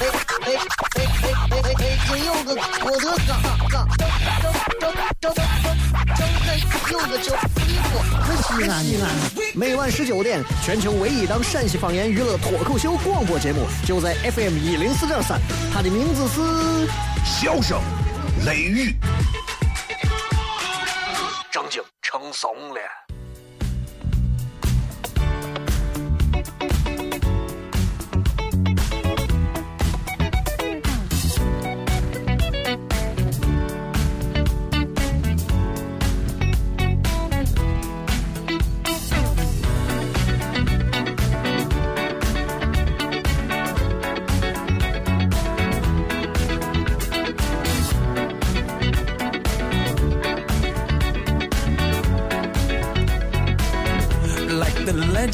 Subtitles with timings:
[0.00, 0.10] 哎哎
[0.44, 0.56] 哎
[0.94, 1.98] 哎哎哎哎！
[2.08, 2.50] 真有个
[2.84, 3.30] 我的嘎
[3.70, 3.86] 嘎，
[4.80, 5.34] 张张张张
[6.16, 6.46] 张开
[6.90, 7.26] 有个叫，
[8.42, 9.04] 西安西安。
[9.54, 15.40] 每晚十九点，全球唯一档陕西方言娱乐脱口秀广播节目，就在 FM 一零四点三，
[15.72, 16.40] 它的名字是
[17.24, 17.80] 《笑声
[18.44, 18.90] 雷雨》，
[21.52, 23.03] 正经成怂了。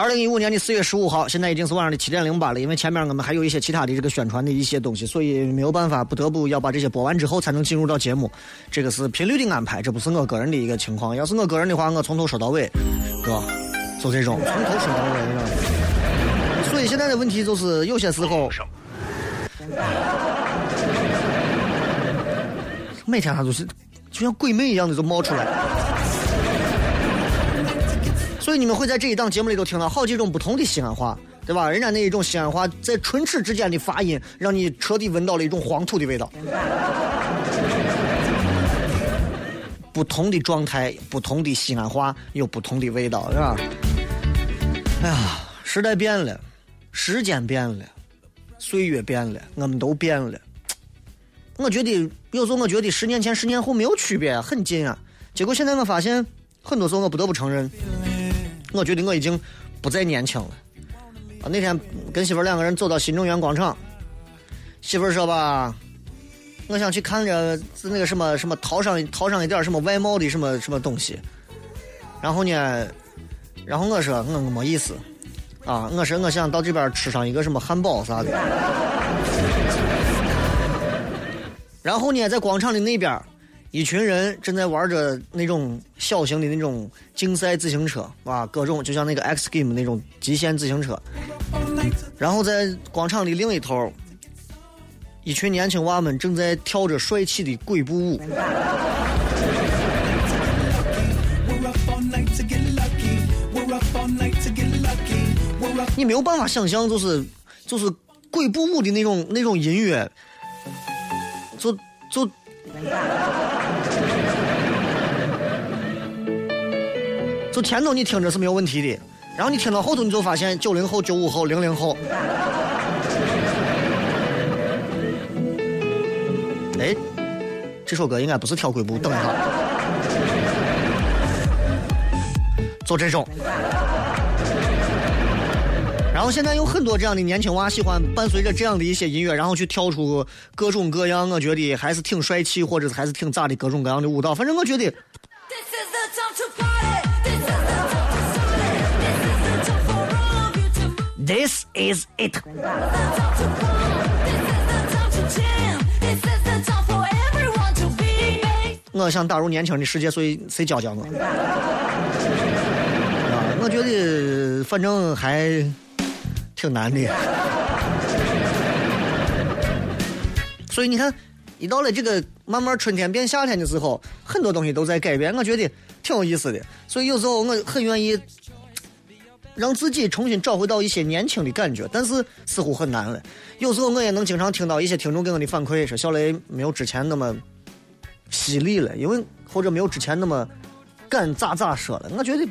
[0.00, 2.60] 二零一五年的四月十五号，现在已经是晚上的七点零八了。
[2.60, 8.32] 因为前面我们还有一些其他的这个宣传的一些东西，所以没有办法，不得不要把这些播完之后才能进入到节目。
[8.70, 11.14] 这个是频率的安排，这不是我个人的一个情况。
[11.14, 12.66] 要是我个人的话，我从头说到尾，
[13.22, 13.42] 哥，
[14.02, 16.70] 就这种从头说到尾。
[16.70, 18.48] 所以现在的问题就是，有些时候，
[23.04, 23.66] 每天他都是
[24.10, 25.46] 就像鬼魅一样的就冒出来。
[28.50, 31.70] 所以你们会在这一档节目里头听到好几种不同的西安话，对吧？
[31.70, 36.28] 人家那一种西安话在唇齿之间的发音，让你彻底闻到了一种黄土的味道。
[39.92, 43.56] 不同的状态，不同的西安话有不同的味道，是吧？
[45.04, 46.40] 哎呀，时代变了，
[46.90, 47.84] 时间变了，
[48.58, 50.36] 岁月变了，我们都变了。
[51.56, 54.98] 我觉得有时候我觉得十年前、十年后没有区别，很近啊。
[55.34, 56.26] 结果现在我发现，
[56.64, 57.70] 很多时候我不得不承认。
[58.72, 59.38] 我觉得我已经
[59.80, 60.48] 不再年轻了。
[61.42, 61.78] 啊，那天
[62.12, 63.76] 跟媳妇两个人走到新中原广场，
[64.80, 65.74] 媳妇说吧，
[66.68, 71.18] 我想去看着那个什么什么淘上淘上一点什么外贸的什么什么东西。
[72.20, 72.86] 然后呢，
[73.64, 74.94] 然后我说我我没意思，
[75.64, 78.30] 啊，我说我想到这边吃上一个什么汉堡啥的。
[81.82, 83.20] 然后呢，在广场的那边。
[83.72, 91.00] 一群人正在玩着那种小型的那种竞赛自行车，啊，各种就像那个 X Game 那种极限自行车。
[92.18, 93.92] 然后在广场的另一头，
[95.22, 98.20] 一群年轻娃们正在跳着帅气的鬼步舞。
[105.96, 107.24] 你没有办法想象，就是
[107.66, 107.88] 就是
[108.32, 110.10] 鬼步舞的那种那种音乐，
[111.56, 111.72] 就
[112.10, 112.28] 就。
[117.52, 118.98] 就前头你听着是没有问题的，
[119.36, 121.96] 然后你听到后头你就发现九零后、九五后、零零后，
[126.78, 126.94] 哎，
[127.84, 129.34] 这首歌应该不是跳鬼步，等一下，
[132.86, 133.26] 就这种。
[136.20, 140.22] 然后现在有很多这样的年轻娃喜欢伴随着这样的一些音乐，然后去跳出
[140.54, 144.34] 各种各样，我觉得还是挺帅气，或者还是挺咋的各种各样的舞蹈。
[144.34, 144.92] 反正我觉得。
[151.26, 152.36] This is it。
[158.92, 161.02] 我想打入年轻人的世界，所以谁教教我？
[161.18, 161.32] 啊，
[163.62, 165.64] 我觉得反正还。
[166.60, 167.00] 挺难的，
[170.70, 171.10] 所以你看，
[171.58, 175.66] 一到了这个慢慢春天变夏天的时候，很多东西都在改变，我觉得
[176.02, 176.60] 挺有意思的。
[176.86, 178.20] 所以有时候我很愿意
[179.54, 183.22] 让自己重新找回到一些年轻的感觉，但是似乎很难了。
[183.58, 187.34] 有时候我也能经常听到一些听众给我的反馈，说小雷没有之前那么
[188.28, 190.46] 犀利了，因为或者没有之前那么
[191.08, 192.12] 敢咋咋说了。
[192.18, 192.46] 我觉得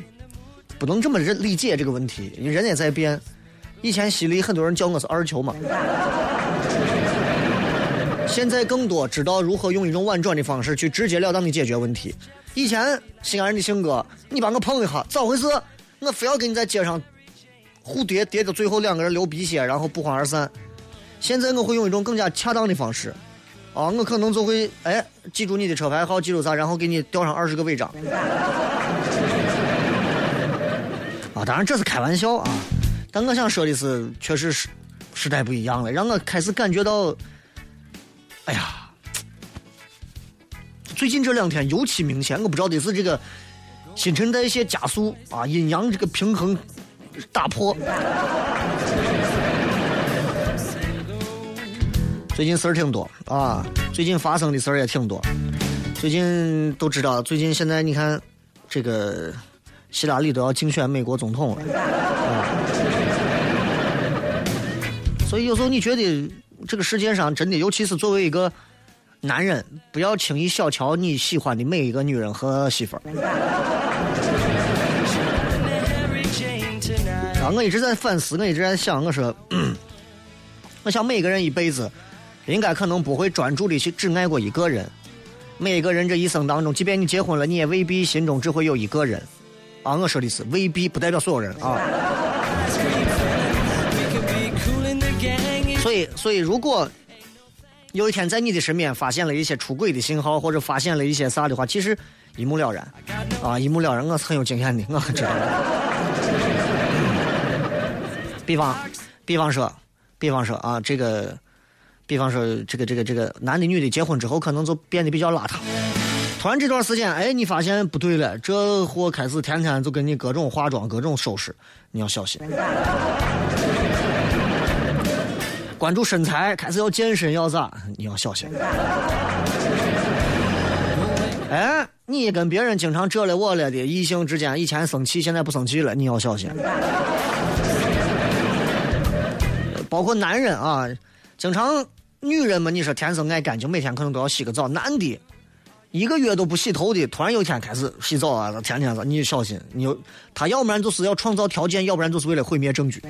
[0.80, 3.20] 不能这么认理解这个问题，因为人也在变。
[3.82, 5.54] 以前犀利，很多人叫我是二球嘛。
[8.26, 12.14] 现在更多知道如何用一种婉转的方式去直截了当的解决问题。
[12.54, 15.46] 以前西安人的性格，你把我碰一下，咋回事？
[15.98, 17.00] 我非要跟你在街上
[17.82, 20.50] 互叠叠到最后两个人流鼻血，然后不欢而散。
[21.18, 23.14] 现在我会用一种更加恰当的方式，
[23.74, 27.88] 啊，我可能就会哎记住你的车牌号，记住啥，然后给你吊上二十个违章。
[31.34, 32.48] 啊，当然这是开玩笑啊，
[33.12, 34.68] 但我想说的是，确实是
[35.14, 37.14] 时代不一样了，让我开始感觉到，
[38.44, 38.76] 哎呀。
[40.96, 43.18] 最近这两天尤其明显，我不知道的是这个
[43.94, 46.54] 新陈代谢加速啊，阴阳这个平衡
[47.32, 47.74] 打破。
[52.34, 53.64] 最近事儿挺多啊，
[53.94, 55.18] 最近发生的事儿也挺多。
[55.94, 58.20] 最近都知道，最近现在你看，
[58.68, 59.32] 这个
[59.90, 62.46] 希拉里都要竞选美国总统了啊。
[65.30, 66.28] 所以有时候你觉得
[66.66, 68.52] 这个世界上真的，尤其是作为一个。
[69.22, 69.62] 男人
[69.92, 73.02] 不要轻易小瞧你喜欢的每一个女人和媳妇儿。
[77.42, 79.36] 啊，我一直在反思，我一直在想，我说，
[80.84, 81.92] 我想每个人一辈子，
[82.46, 84.90] 应该可能不会专注的去只爱过一个人。
[85.58, 89.22] 每一个人这一生当中，即便你结婚了，你也未必心中只会有一个人。
[89.82, 91.78] 啊，我说的是未必，不代表所有人啊。
[95.82, 96.90] 所以，所以如果。
[97.92, 101.98] 有一天在你的身边发现了一些出轨的信号，或者发现了一些啥的话，其实
[102.36, 102.88] 一目了然，
[103.42, 105.28] 啊，一目了然，我是很有经验的，我知道。
[108.46, 108.78] 比方，
[109.24, 109.74] 比方说，
[110.20, 111.36] 比方说啊，这个，
[112.06, 115.56] 比方说这个这个这个男的女的结婚之后，可能就变得比较邋遢。
[116.40, 121.52] 突然这段时间，哎，你发现不对了，这货开始天天就跟你各种化妆、各种收拾，
[121.90, 122.40] 你要小心。
[125.80, 127.72] 关注身材，开始要健身要咋？
[127.96, 128.46] 你要小心。
[131.50, 136.50] 哎，你跟别人经常这了我了的异性之间，以前生气，现在不生气了，你要小心。
[139.88, 140.86] 包括男人啊，
[141.38, 141.82] 经常
[142.20, 144.68] 女人嘛，你说天生爱干净，每天可能都要洗个澡。
[144.68, 145.18] 男的，
[145.92, 149.88] 一个月都不洗头的，突然有一天开始洗澡啊，天天的，你小心，你
[150.34, 153.02] 他要不然就是要创造条件，要不然就是为了毁灭证据。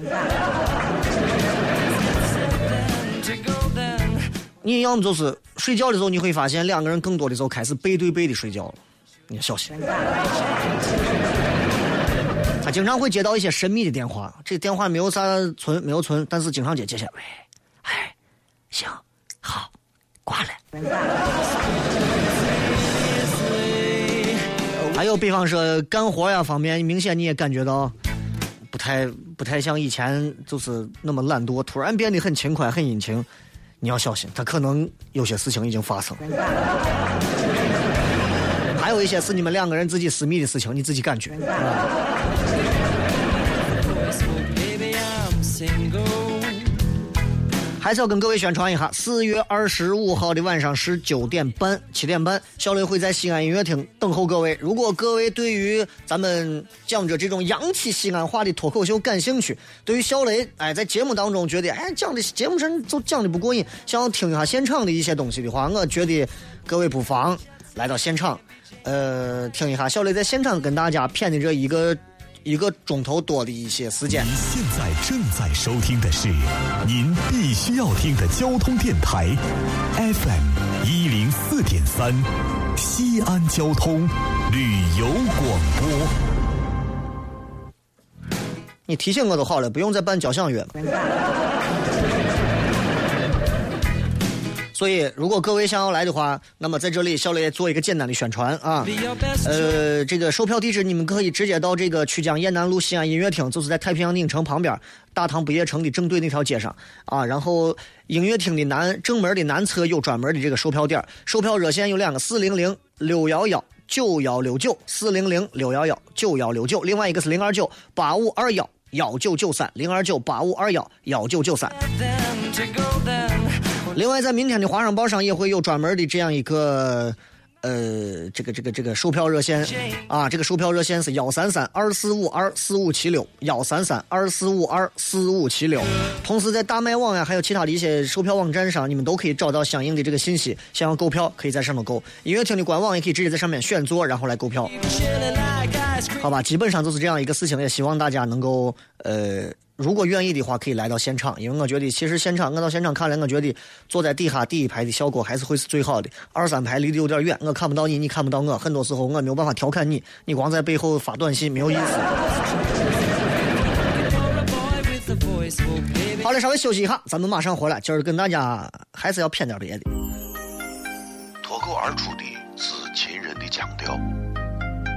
[4.63, 8.75] 你要么就是睡觉的时候，你会发现两个人更多的时候开始背对背的睡觉了，
[9.27, 9.75] 你要小心。
[12.63, 15.23] 他经常会接到一些神秘的电话，这电话没有啥
[15.57, 17.23] 存，没有存，但是经常接，接下喂，
[17.83, 18.15] 哎，
[18.69, 18.87] 行，
[19.41, 19.71] 好，
[20.25, 20.49] 挂了。
[24.95, 27.91] 还有比方说干活呀方面，明显你也感觉到
[28.71, 29.07] 不太
[29.39, 33.25] 不太像以前就是那么懒惰，突然变得很勤快，很殷勤。
[33.83, 36.15] 你要小心，他可能有些事情已经发生，
[38.79, 41.33] 还有一些是你们两个人自己私密的事情，你自己感觉。
[47.81, 54.57] 还是要跟各位宣传一下，四月二十五号的晚上十九点半、七点半，小雷会在西安音乐厅等候各位。
[54.61, 66.29] 如果各位对于咱们讲着这种洋气西安话的脱口秀感兴趣，对于小雷哎在节目当中觉得哎讲的节目上就讲的不过瘾，想要听一下现场的一些东西的话，我觉得
[66.67, 67.37] 各位不妨
[67.75, 68.39] 来到现场，
[68.83, 71.97] 呃，听一下小雷在现场跟大家谝的这一个。
[72.43, 74.25] 一个钟头多的一些时间。
[74.25, 76.29] 您现在正在收听的是
[76.87, 79.29] 您必须要听的交通电台
[79.97, 82.15] ，FM 一零四点三，
[82.77, 84.09] 西安交通
[84.51, 86.09] 旅游广播。
[88.87, 90.67] 你提醒我就好了，不用再办交响乐
[94.81, 98.83] 所以，如果各位想要来的话，那么在这里，小雷做一个简单的宣传啊。
[99.45, 104.75] 呃，这个售票地址你们可以直接到这个曲江雁南路西安音乐厅，就是在太平洋影城旁边
[105.13, 107.23] 大唐不夜城的正对那条街上啊。
[107.23, 116.81] 然后音乐厅的南正门的南侧有专门的这个售票点，售票热线有两个：四零零六幺幺九幺六九，四零零六幺幺九幺六九。
[116.81, 121.71] 另外一个是零二九八五二幺幺九九三，零二九八五二幺幺九九三。
[123.97, 127.15] 另外，在明天的《华商报》上也会有专门的这样一个，
[127.61, 129.67] 呃，这个这个这个售票热线
[130.07, 135.83] 啊，这个售票热线是幺三三二四五二四五七六，幺三三二四五二四五七六。
[136.23, 140.57] 同时，在大麦网呀，还有其他的一些售票网站上，你们都可以找到相应的这个信息。
[140.73, 142.03] 想要购票，可以在上面购。
[142.23, 144.71] 音乐厅的官网也可以直接在上面选座，然后来购票。
[146.21, 153.55] 好吧，基本上就是这样一个事情，也希望大家能够呃，如果愿意的话，可以来到现场，因为我觉得其实现场我到现场看来，我觉得
[153.89, 161.81] 坐在底下第一排的效果还是会是最好的，二三排离得有点远，我看不到你，你看不到我，很多时候我没有办法调侃你，你光在背后发短信没有意思。
[166.23, 169.91] 好了，稍微休息一下，咱们马上回来，今儿跟大家还是要谝点别的。
[171.43, 172.25] 脱口而出的
[172.57, 173.99] 是秦人的腔调，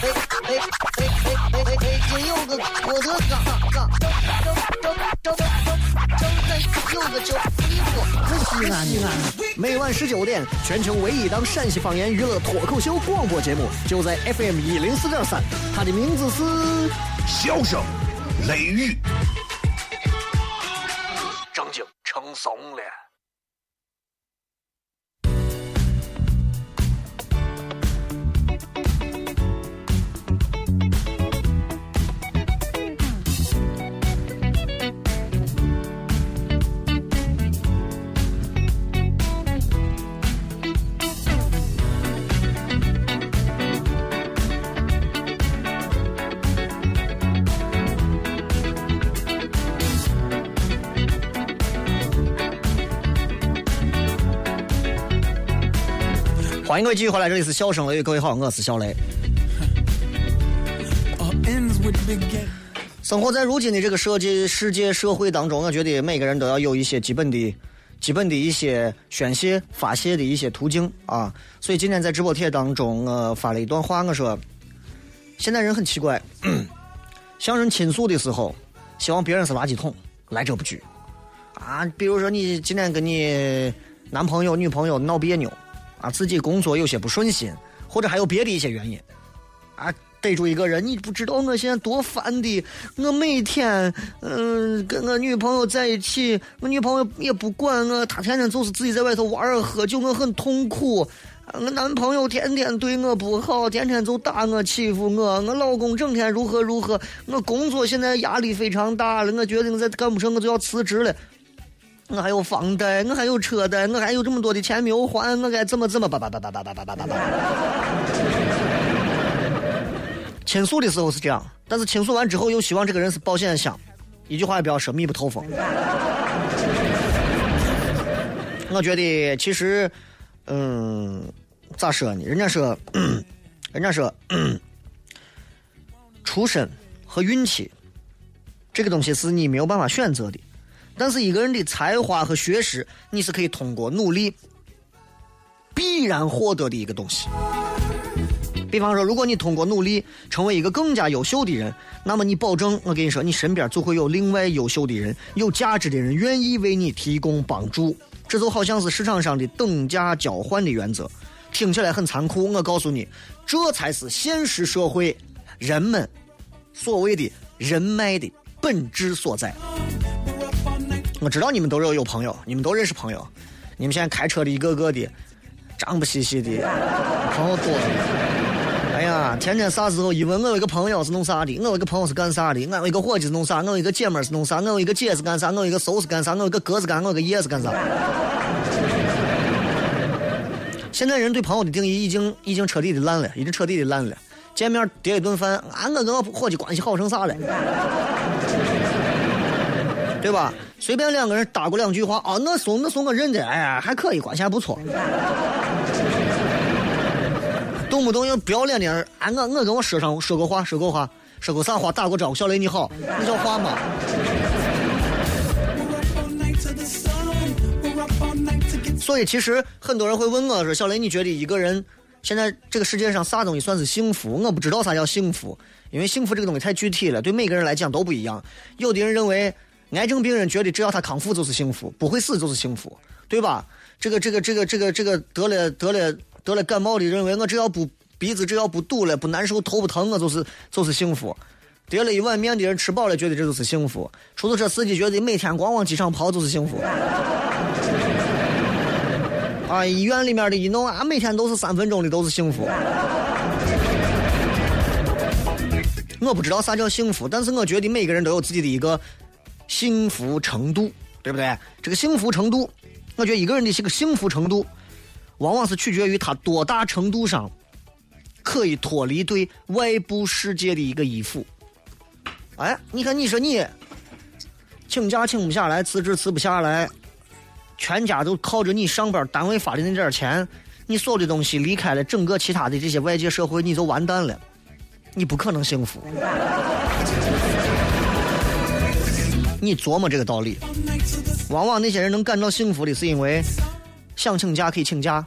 [0.00, 0.14] 哎哎
[0.44, 0.54] 哎
[0.94, 2.00] 哎哎哎！
[2.08, 3.32] 今有个郭德纲，
[3.72, 4.06] 张张
[4.80, 5.38] 张张张张
[6.94, 7.34] 有个叫
[7.68, 7.92] 李波，
[8.44, 9.06] 西安西安。
[9.56, 15.42] 每晚十九点，全球唯一档陕西方言娱乐脱口秀广播节目，就在 FM 一零四点三。
[15.74, 16.44] 它的名字是
[17.26, 17.82] 《笑声
[18.46, 18.92] 雷雨》，
[21.52, 22.82] 正经成怂了。
[56.78, 58.94] 欢迎各位继续回来，这里是笑声雷，各位好，我是小雷。
[63.02, 67.52] 生活在如今的这个设计世界社会当中，我觉得每个人都要有一些基本的、
[67.98, 71.34] 基本的一些宣泄、发泄的一些途径啊。
[71.60, 74.38] 所以今天在直播帖当中，我发了一段话，我说：
[75.36, 76.22] 现在人很奇怪，
[77.40, 78.54] 向人倾诉的时候，
[78.98, 79.92] 希望别人是垃圾桶，
[80.28, 80.80] 来者不拒
[81.54, 81.84] 啊。
[81.96, 83.74] 比如说你今天跟你
[84.12, 85.52] 男朋友、女朋友闹别扭。
[86.00, 87.52] 啊，自己工作有些不顺心，
[87.88, 88.98] 或者还有别的一些原因，
[89.76, 92.64] 啊，逮住一个人，你不知道我现在多烦的，
[92.96, 101.08] 我每天，嗯，跟我女朋友在一起，我女朋友也不管我，她天天就是自己在外头玩儿喝酒，我很痛苦。
[101.54, 111.16] 我男朋友天天对我不好，天天就打我欺负我，我老公整天如何如何，我工作现在压力非常大了，我决定再干不成，我就要辞职了。
[112.08, 117.14] 我还有房贷，我还有车贷，我还有这么多的钱没有还，我该怎么怎么叭叭叭叭叭叭叭叭叭叭。
[120.46, 123.78] 倾诉的时候是这样，但是倾诉完之后又希望这个人是保险箱，
[124.26, 125.44] 一句话也不要说，密不透风。
[128.70, 129.90] 我觉得其实，
[130.46, 131.22] 嗯，
[131.76, 132.24] 咋说呢？
[132.24, 132.74] 人家说，
[133.72, 134.10] 人家说，
[136.24, 136.66] 出身
[137.06, 137.70] 和运气，
[138.72, 140.40] 这个东西是你没有办法选择的。
[140.98, 144.34] 但是一个人的才华和学识，你是可以通过努力
[145.74, 147.28] 必然获得的一个东西。
[148.70, 151.72] 比方说，如果你通过努力成为一个更加优秀的人，
[152.04, 157.96] 那么你保证，我跟你说，你身边就会有另外优秀的人、有价值的人愿意为你提供帮助。
[158.28, 161.10] 这就好像是市场上的等价交换的原则，
[161.50, 162.52] 听起来很残酷。
[162.52, 163.08] 我告诉你，
[163.46, 165.16] 这才是现实社会
[165.58, 166.06] 人们
[166.74, 169.54] 所谓的人脉的本质所在。
[171.20, 173.26] 我知道你们都有有朋友，你们都认识朋友，
[173.76, 175.08] 你们现在开车的一个个的，
[175.76, 176.62] 脏不兮兮的，
[177.34, 177.64] 朋友多。
[178.94, 187.72] 哎呀，天天啥时候一问我有一个朋友是弄啥的，我有一个朋友是干啥的，我有一个伙计是弄啥，我有一个姐妹是弄啥，我有一个姐是干啥，我有一个叔是干啥，我有一个哥是干，我有个爷是干啥。
[190.92, 194.16] 现在人对朋友的定义已经已经彻底的烂了，已经彻底的烂了。
[194.54, 197.34] 见面叠一顿饭，啊，我跟我伙计关系好成啥了？
[200.20, 200.52] 对吧？
[200.80, 204.78] 随便两个人搭过两句话啊，我送我送我认得，哎呀，还可以，关系还不错。
[207.88, 211.08] 动不动又不要脸的，哎，我我跟我说上说过话，说过话，
[211.40, 213.78] 说过啥话，打过招呼，小雷你好，那叫话吗？
[219.00, 221.84] 所以其实很多人会问我说，小雷，你觉得一个人
[222.22, 224.42] 现在这个世界上啥东西算是幸福？
[224.42, 225.58] 我不知道啥叫幸福，
[225.90, 228.42] 因为幸福这个东西太具体了，对每个人来讲都不一样。
[228.76, 229.54] 有的人认为。
[229.92, 232.96] 癌症病人觉得只要他康复就是幸福，不会死就是幸福，
[233.28, 233.64] 对吧？
[234.00, 241.36] 这个这个这个这个这个得了得了得了感冒的认为我只要不鼻子只要不堵了不难受头不疼我就是就是幸福。
[241.88, 244.10] 得了一碗面的人吃饱了觉得这就是幸福。
[244.36, 246.78] 出租车司机觉得每天光往机场跑就是幸福。
[249.68, 252.68] 啊，医院里面的一弄啊，每天都是三分钟的都是幸福。
[256.20, 259.00] 我不知道啥叫幸福，但是我觉得每个人都有自己的一个
[259.68, 260.90] 幸福程度，
[261.22, 261.56] 对不对？
[261.80, 262.68] 这个幸福程度，
[263.14, 264.66] 我觉得一个人的这个幸福程度，
[265.38, 267.48] 往往是取决于他多大程度上
[268.42, 271.46] 可以脱离对外部世界的一个依附。
[272.56, 273.64] 哎，你看，你说你
[274.88, 276.88] 请假请不下来，辞职辞不下来，
[277.76, 280.48] 全家都靠着你上班单位发的那点钱，
[280.86, 284.40] 你所有的东西离开了整个其他的这些外界社会，你就完蛋了，
[285.14, 286.02] 你不可能幸福。
[289.60, 290.56] 你琢磨这个道理，
[291.50, 293.42] 往往那些人能感到幸福的是因为
[294.14, 295.24] 想请假可以请假，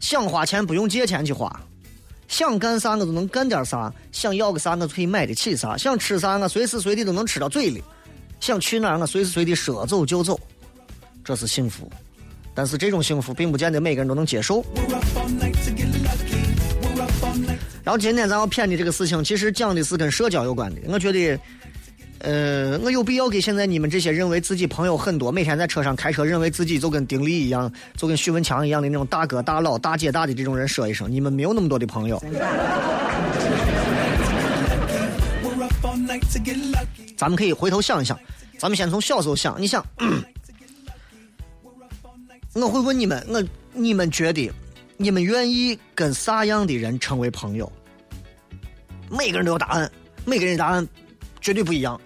[0.00, 1.60] 想花钱不用借钱去花。
[2.26, 7.82] 想干啥我都能干点啥，想要个啥我可以买得起啥，想吃啥我随时随地都能吃到嘴里，
[8.40, 10.40] 想去哪我随时随地说走就走，
[11.22, 11.90] 这是幸福。
[12.54, 14.64] 但是这种幸福并不见得每个人都能接受。
[17.82, 20.80] 然后今天咱要骗的这个事情，其实讲的是跟社交有关的。
[20.88, 21.38] 我觉得。
[22.24, 32.18] 呃，我有必要给现在你们这些认为自己朋友很多，每天在车上开车，认为自己就跟丁力一样，就跟许文强一样的那种大哥大佬、大姐大的这种人说一声，你们没有那么多的朋友。
[37.14, 38.18] 咱们可以回头想一想，
[38.58, 39.84] 咱们先从小时候想，你想，
[42.54, 44.50] 我会问你们，我你们觉得，
[44.96, 47.70] 你们愿意跟啥样的人成为朋友？
[49.10, 49.92] 每个人都有答案，
[50.24, 50.88] 每个人的答案
[51.42, 52.00] 绝对不一样。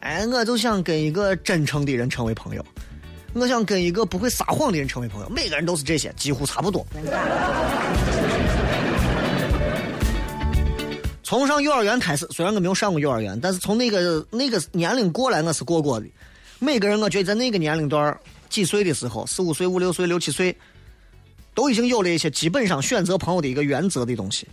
[0.00, 2.64] 哎，我就想跟一个真诚的人成为朋友，
[3.32, 5.28] 我想跟一个不会撒谎的人成为朋友。
[5.28, 6.86] 每个人都是这些，几乎差不多。
[11.24, 16.06] 从上幼儿园开始，虽然我没有上过幼儿园，但是从那个那个年龄过来，我是过过的。
[16.60, 18.16] 每个人，我觉得在那个年龄段
[18.48, 20.56] 几岁的时候，四五岁、五六岁、六七岁，
[21.52, 24.46] 都已经有了一些基本上选择朋友的一个原则的东西。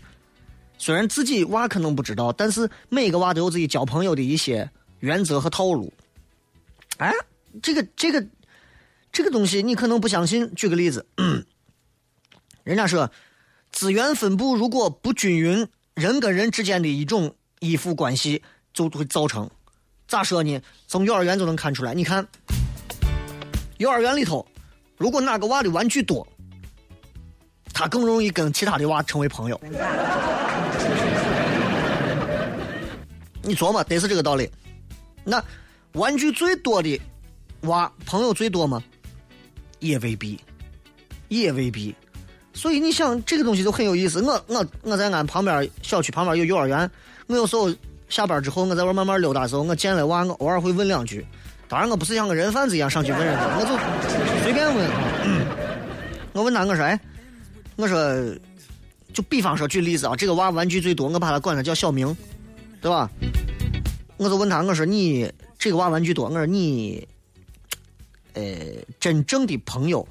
[0.79, 4.67] 虽然自己娃可能不知道，但是每个娃都有自己交朋友的一些。
[5.03, 5.91] 原则和套路，
[6.95, 7.13] 哎，
[7.61, 8.25] 这个这个
[9.11, 10.49] 这个东西你可能不相信。
[10.55, 11.05] 举个例子，
[12.63, 13.11] 人家说
[13.69, 19.51] 资源分布如果不均匀，人跟人之间的一种依附关系就会造成
[20.07, 20.57] 咋说呢？
[20.87, 21.93] 从幼儿园就能看出来。
[21.93, 22.25] 你看，
[23.79, 24.47] 幼儿园里头，
[24.95, 26.25] 如果哪个娃的玩具多，
[27.73, 29.59] 他更容易跟其他的娃成为朋友。
[33.43, 34.49] 你琢磨，得是这个道理。
[35.23, 35.43] 那
[35.93, 36.99] 玩具最多的
[37.61, 38.83] 娃朋友最多吗？
[39.79, 40.39] 也未必，
[41.27, 41.93] 也未必。
[42.53, 44.21] 所以你想这个东西就很有意思。
[44.21, 46.89] 我我我在俺旁边小区旁边有幼儿园，
[47.27, 47.73] 我有时候
[48.09, 51.25] 下班之后我在外慢慢溜达的时候，我见了娃，我偶尔会问两句。
[51.67, 54.89] 当然我不是像个人贩子一样上去问人家，我就随便问。
[56.33, 56.99] 我问他我说哎，
[57.75, 57.97] 我说
[59.13, 62.15] 就比方说举例子啊，这个娃玩具最多，我把他管他叫小明，
[62.81, 63.09] 对吧？
[64.23, 67.05] 我就问他，我说你这个娃玩具多，我说你，
[68.31, 68.43] 呃，
[68.97, 70.07] 真正的朋友，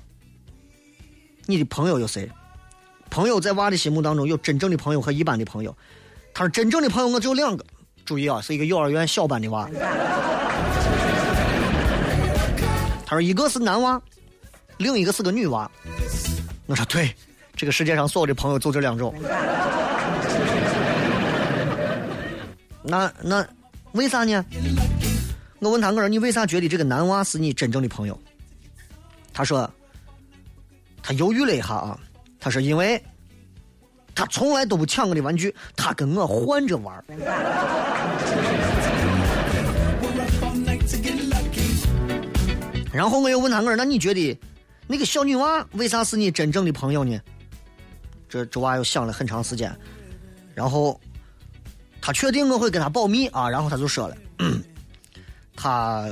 [1.47, 2.31] 你的朋友有谁？
[3.09, 5.75] 朋友在娃的心目当中有真正的朋友和一般的朋友。
[6.35, 7.65] 他说真正的朋友我只有两个，
[8.05, 9.67] 注意啊，是一个幼儿园小班的娃。
[13.07, 13.99] 他说一个是男娃，
[14.77, 15.71] 另一个是个女娃。
[16.67, 17.15] 我说对，
[17.57, 19.15] 这个世界上所有的朋友就这两种。
[22.83, 23.47] 那那。
[23.93, 24.45] 为啥呢？
[25.59, 28.19] 我问他，我说你为啥觉得这个男娃是你真正的朋友？
[29.33, 29.71] 他说，
[31.03, 31.99] 他犹豫了一下啊，
[32.41, 33.03] 他说因为，
[34.15, 37.05] 他从来都不抢我的玩具，他跟我换着玩
[42.93, 44.39] 然后我又问他，我说那你觉得
[44.87, 47.21] 那个小女娃为啥是你真正的朋友呢？
[48.29, 49.71] 这这娃又想了很长时间，
[50.55, 50.99] 然后。
[52.03, 54.17] 他确定我会跟他保密啊，然后他就说了，
[55.57, 56.09] 他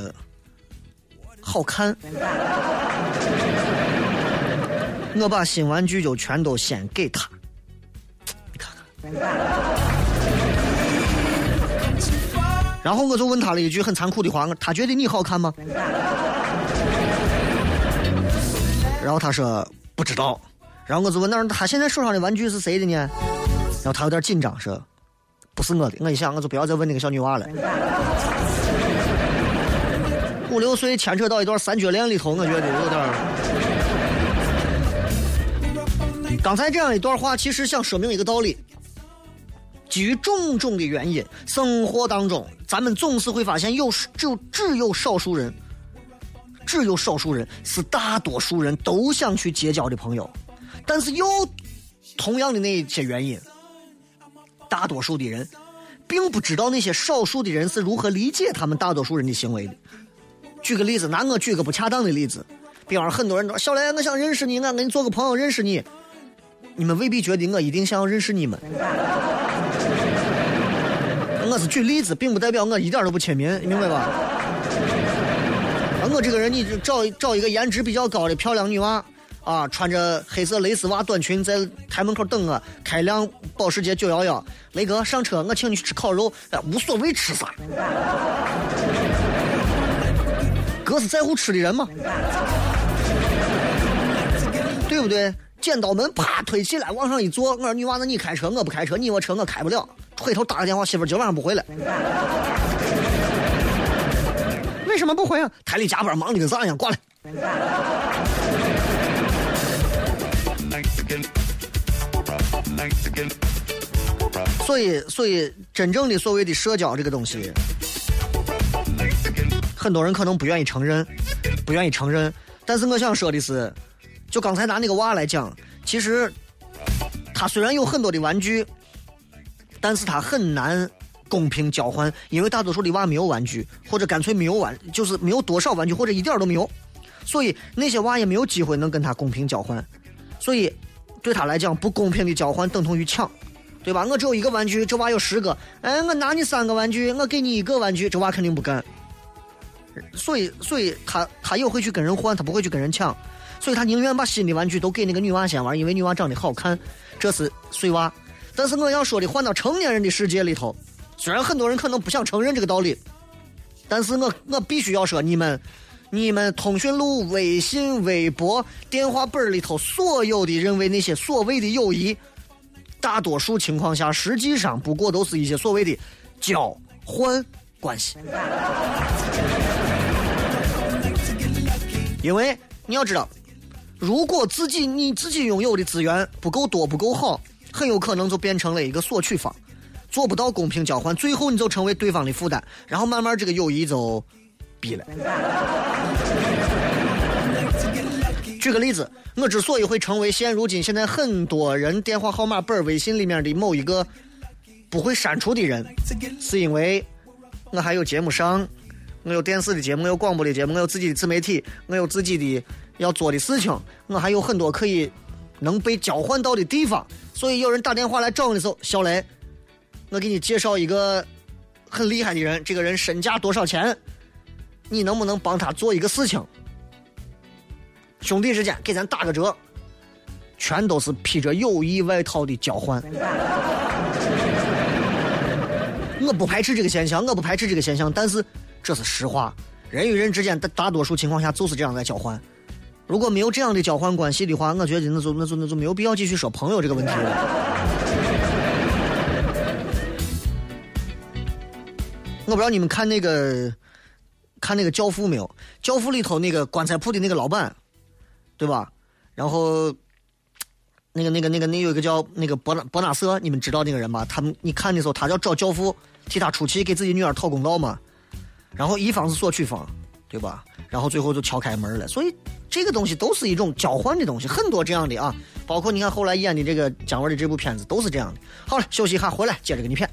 [1.40, 1.96] 好看，
[5.16, 7.28] 我把新玩具就全都先给他，
[8.52, 8.72] 你看
[9.12, 9.28] 看，
[12.84, 15.52] 然后我就问他了一句很残酷的话，他觉得你好看吗？
[19.02, 20.40] 然后他说不知道，
[20.86, 23.10] 然后我就问那他现在手上的玩具是谁的呢？
[23.82, 24.80] 然后他有点紧张说。
[25.54, 27.46] 不是我的，我一想，我就不要再问那个小女娃了。
[30.50, 32.98] 五六岁牵扯到一段三角恋里头，我觉得有点。
[36.42, 38.56] 刚才这样一段话，其实想说明一个道理：
[39.88, 45.54] 基于种种的原因，生活当中，咱们总是会发现，有只有只有少数人，
[46.66, 50.28] 只有少数人是大多数人都想去结交的朋友，
[50.86, 51.26] 但是又
[52.16, 53.38] 同样的那一些原因，
[54.70, 55.46] 大多数的人
[56.06, 59.74] 并不知道那些少数的人是如何理解他们大多数人的行为的。
[60.62, 62.46] 举个例子，拿我举个不恰当的例子，
[62.86, 65.82] 比方很多人说：“小雷，我想认识你，俺跟你做个朋友，认识你。”
[66.76, 68.58] 你们未必觉得我一定想要认识你们。
[71.50, 74.08] 我是举例子，并不代表我一点都不亲民，明白吧？
[76.12, 79.04] 我这个人，你就找找一个颜值比较高的漂亮女娃，
[79.50, 87.52] 啊，穿着黑色蕾丝袜短裙在台门口等我，开辆保时捷911，雷哥上车，我请你去吃烤肉，哎无所谓吃啥。
[90.84, 91.88] 哥是在乎吃的人吗？
[94.88, 95.34] 对不对？
[95.60, 97.56] 剪刀门啪推起来，往上一坐。
[97.56, 99.88] 我说女娃子你开车，我不开车，你我车我开不了。
[100.16, 101.64] 回头打个电话，媳妇今晚上不回来。
[104.86, 105.50] 为什么不回啊？
[105.64, 106.96] 台里加班忙的跟啥一样，挂了。
[114.66, 117.52] 所以，所以真正的所谓的社交这个东西，
[119.76, 121.06] 很多人可能不愿意承认，
[121.66, 122.32] 不愿意承认。
[122.64, 123.72] 但是我想说的是。
[124.30, 125.52] 就刚才拿那个娃来讲，
[125.84, 126.32] 其实
[127.34, 128.64] 他虽然有很多的玩具，
[129.80, 130.88] 但是他很难
[131.28, 136.70] 公平交换，因为大多数的娃没有玩具，或者干脆没有玩，就是没有多少玩具，或者一点都没有，
[137.24, 139.84] 所以那些娃也没有机会能跟他公平交换，
[140.38, 140.72] 所以
[141.22, 143.30] 对他来讲，不公平的交换等同于抢，
[143.82, 144.04] 对吧？
[144.04, 148.82] 我只有一个玩具，这娃有十个，哎，我拿你三个玩具，我给你一个玩具，这娃肯定不干，
[150.14, 153.16] 所以，所以他他也会去跟人换，他不会去跟人抢。
[153.62, 156.78] 所以他宁愿把新的玩具都给那个女娃先玩，因为女娃长得好看，
[157.18, 158.10] 这是碎娃。
[158.56, 160.74] 但是我要说的，换到成年人的世界里头，
[161.18, 162.96] 虽然很多人可能不想承认这个道理，
[163.86, 165.60] 但是我我必须要说，你们、
[166.10, 172.16] 你们通讯录、微信、微博、电话本里头所有的认为那些所谓的友谊，
[173.00, 175.96] 大多数情况下实际上不过都是一些所谓的
[176.40, 177.44] 交换
[177.78, 178.16] 关系，
[182.22, 183.28] 因为你要知道。
[183.98, 187.38] 如果自己你自己拥有的资源不够多不够好，
[187.70, 189.54] 很有可能就变成了一个索取方，
[190.10, 194.24] 做不到公平交换，最后你就成为对方的负担，然后慢慢这个友谊就
[194.80, 195.04] 逼了。
[198.60, 204.06] 举个例子，我之所以会成为现如今现在很多人电话号码本、微信里面的某一个
[204.88, 205.86] 不会删除的人，
[206.40, 207.04] 是因为
[207.70, 208.66] 我还有节目上，
[209.22, 212.64] 我有电视的节目，有广播的节目，我有自己的自媒体，我有自己的。
[213.00, 213.74] 要做的事情，
[214.08, 215.10] 我还有很多可以
[215.58, 219.24] 能被交换到的地方，所以有人打电话来找我的时候，小雷，
[220.10, 221.24] 我给你介绍一个
[221.88, 223.96] 很厉害的人，这个人身价多少钱？
[224.90, 226.44] 你能不能帮他做一个事情？
[228.20, 229.56] 兄弟之间给咱打个折，
[230.58, 233.02] 全都是披着友谊外套的交换。
[236.20, 238.44] 我不排斥这个现象，我不排斥这个现象，但是
[238.82, 239.54] 这是实话，
[239.88, 242.38] 人与人之间的大多数情况下就是这样在交换。
[243.06, 247.46] 如果没有这样的交换关系的话，我觉得那就那就那就没有必要继续说朋友这个问题了。
[252.44, 253.72] 我不知道你们看那个
[254.60, 255.44] 看那个《教父》没有，
[255.82, 257.74] 《教父》里头那个棺材铺的那个老板，
[258.56, 258.92] 对吧？
[259.34, 259.94] 然后
[261.12, 264.24] 那个那个那个那有一个叫那个伯纳伯纳瑟，你们知道那个人吧？
[264.28, 265.96] 他们你看的时候，他叫找教父
[266.26, 267.98] 替他出气，给自己女儿讨公道嘛。
[268.72, 269.88] 然后一方是索取方，
[270.28, 270.64] 对吧？
[270.88, 272.34] 然后最后就敲开门了，所以。
[272.70, 275.34] 这个东西都是一种交换的东西，很多这样的啊，
[275.66, 278.40] 包括你看后来演的这个姜文的这部片子都是这样的。
[278.64, 280.08] 好了，休息一下，回来接着给你片。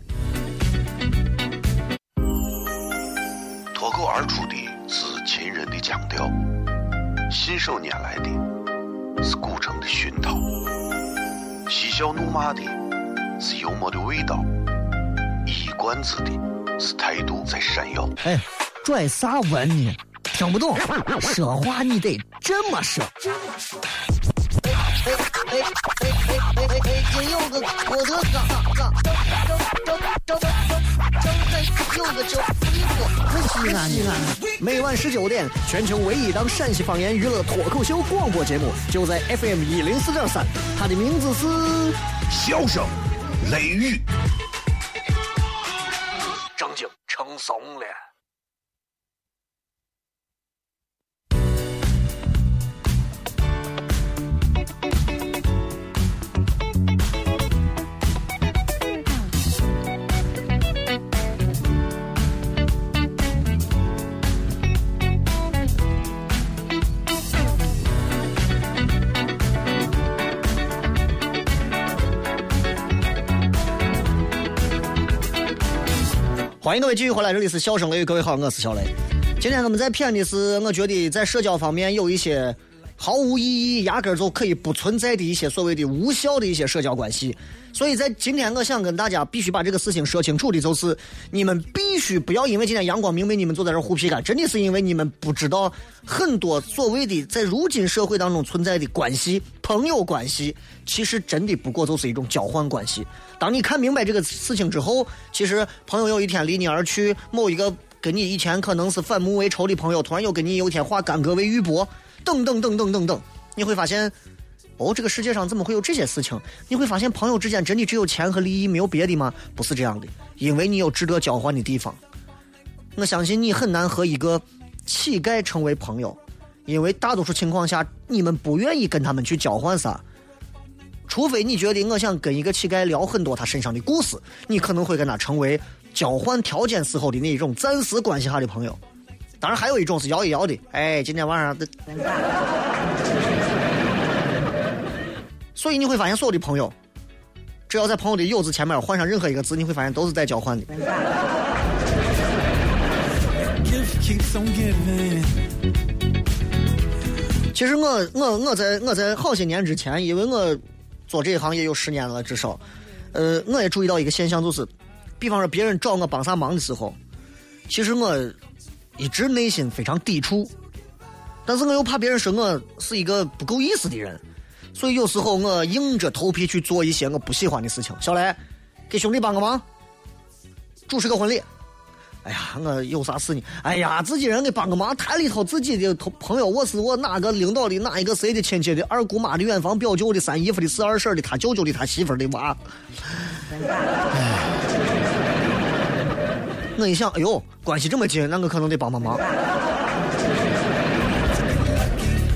[5.87, 6.29] 强调，
[7.31, 10.35] 信手拈来的是古城的熏陶，
[11.69, 12.61] 嬉笑怒骂的
[13.39, 14.43] 是幽默的味道，
[15.45, 16.31] 一冠子的
[16.77, 18.05] 是态度在闪耀。
[18.25, 18.37] 哎，
[18.83, 19.95] 拽啥文呢？
[20.23, 20.77] 听不懂，
[21.21, 23.01] 说话你得这么说。
[26.27, 27.03] 哎哎哎哎！
[27.13, 27.59] 今有个
[27.89, 28.35] 我的嘎
[28.75, 28.79] 嘎，
[31.97, 34.09] 有个叫一个西安西安。
[34.59, 40.45] 每晚十九点，全球唯一档陕西方言娱乐脱口秀广播节目，就在 FM 一零四点三。
[40.77, 41.47] 它的名字是
[42.29, 42.85] 《笑声
[43.51, 43.95] 雷雨》，
[46.55, 48.06] 正经成怂了。
[76.77, 78.81] 迎各位继续回来，这里是笑声雷，各位好，我是小雷。
[79.39, 82.55] 今天我们在骗的是，我觉得在社交方面有一些
[82.95, 87.35] 毫无意义、压根儿就可以不存在的一些所谓的无效的一些社交关系。
[87.77, 90.97] 所以在今天，我想跟大家必须把这个事情说清楚的，就是
[91.29, 95.71] 你们必须不要因为今天阳光明媚，你们坐在这胡皮干，真的是因为你们不知道
[96.03, 100.55] 很多所谓的在如今社会当中存在的关系、朋友关系，
[100.87, 103.05] 其实真的不过就是一种交换关系。
[103.37, 111.87] 当你看明白这个事情之后，其实朋友有一天离你而去，某一个跟你以前可能是反目为仇的朋友，突然又跟你有一天化干戈为玉帛，
[112.23, 113.21] 等等等等等等，
[113.53, 114.11] 你会发现，
[114.77, 116.39] 哦，这个世界上怎么会有这些事情？
[116.67, 119.33] 你会发现，朋友之间真的只有钱和利益，没有别的吗？
[119.55, 121.93] 不是这样的，因为你有值得交换的地方。
[122.95, 124.41] 我相信你很难和一个
[124.85, 126.17] 乞丐成为朋友，
[126.65, 129.99] 因为大多数情况下，你们不愿意跟他们去交换啥。
[131.07, 135.59] 除非你觉得我想跟一个乞丐聊很多他身上的故事，你可能会跟他成为
[135.93, 138.77] 交换条件时候的那一种暂时关系下的朋友。
[139.39, 141.67] 当然，还有一种是摇一摇的，哎，今天晚上的。
[145.57, 146.71] 所以你会发现，所有的朋友，
[147.67, 150.67] 只要在朋友的“友”字前面换上任何一个字，你会发现都是在交换的。
[157.55, 160.55] 其实我我我在我在好些年之前，因为我。
[161.07, 162.59] 做这一行也有十年了，至少，
[163.13, 164.67] 呃，我也注意到一个现象，就是，
[165.17, 166.93] 比方说别人找我帮啥忙的时候，
[167.69, 168.13] 其实我
[168.97, 170.45] 一直内心非常抵触，
[171.45, 174.19] 但是我又怕别人说我是一个不够意思的人，
[174.77, 177.95] 所以有时候我硬着头皮去做一些我不喜欢的事情。
[177.99, 178.35] 小雷，
[178.87, 179.59] 给兄弟帮个忙，
[180.87, 181.41] 主持个婚礼。
[182.21, 183.41] 哎呀，我有啥事呢？
[183.63, 192.55] 哎呀，自己人给帮个忙，台里头自己的朋友，我是我哪个领导的哪一个谁的亲戚的二姑妈的远房表舅的三姨夫的四二婶的他舅舅的他媳妇的娃。
[196.77, 199.17] 我一想，哎呦，关系这么近，那我可能得帮帮忙。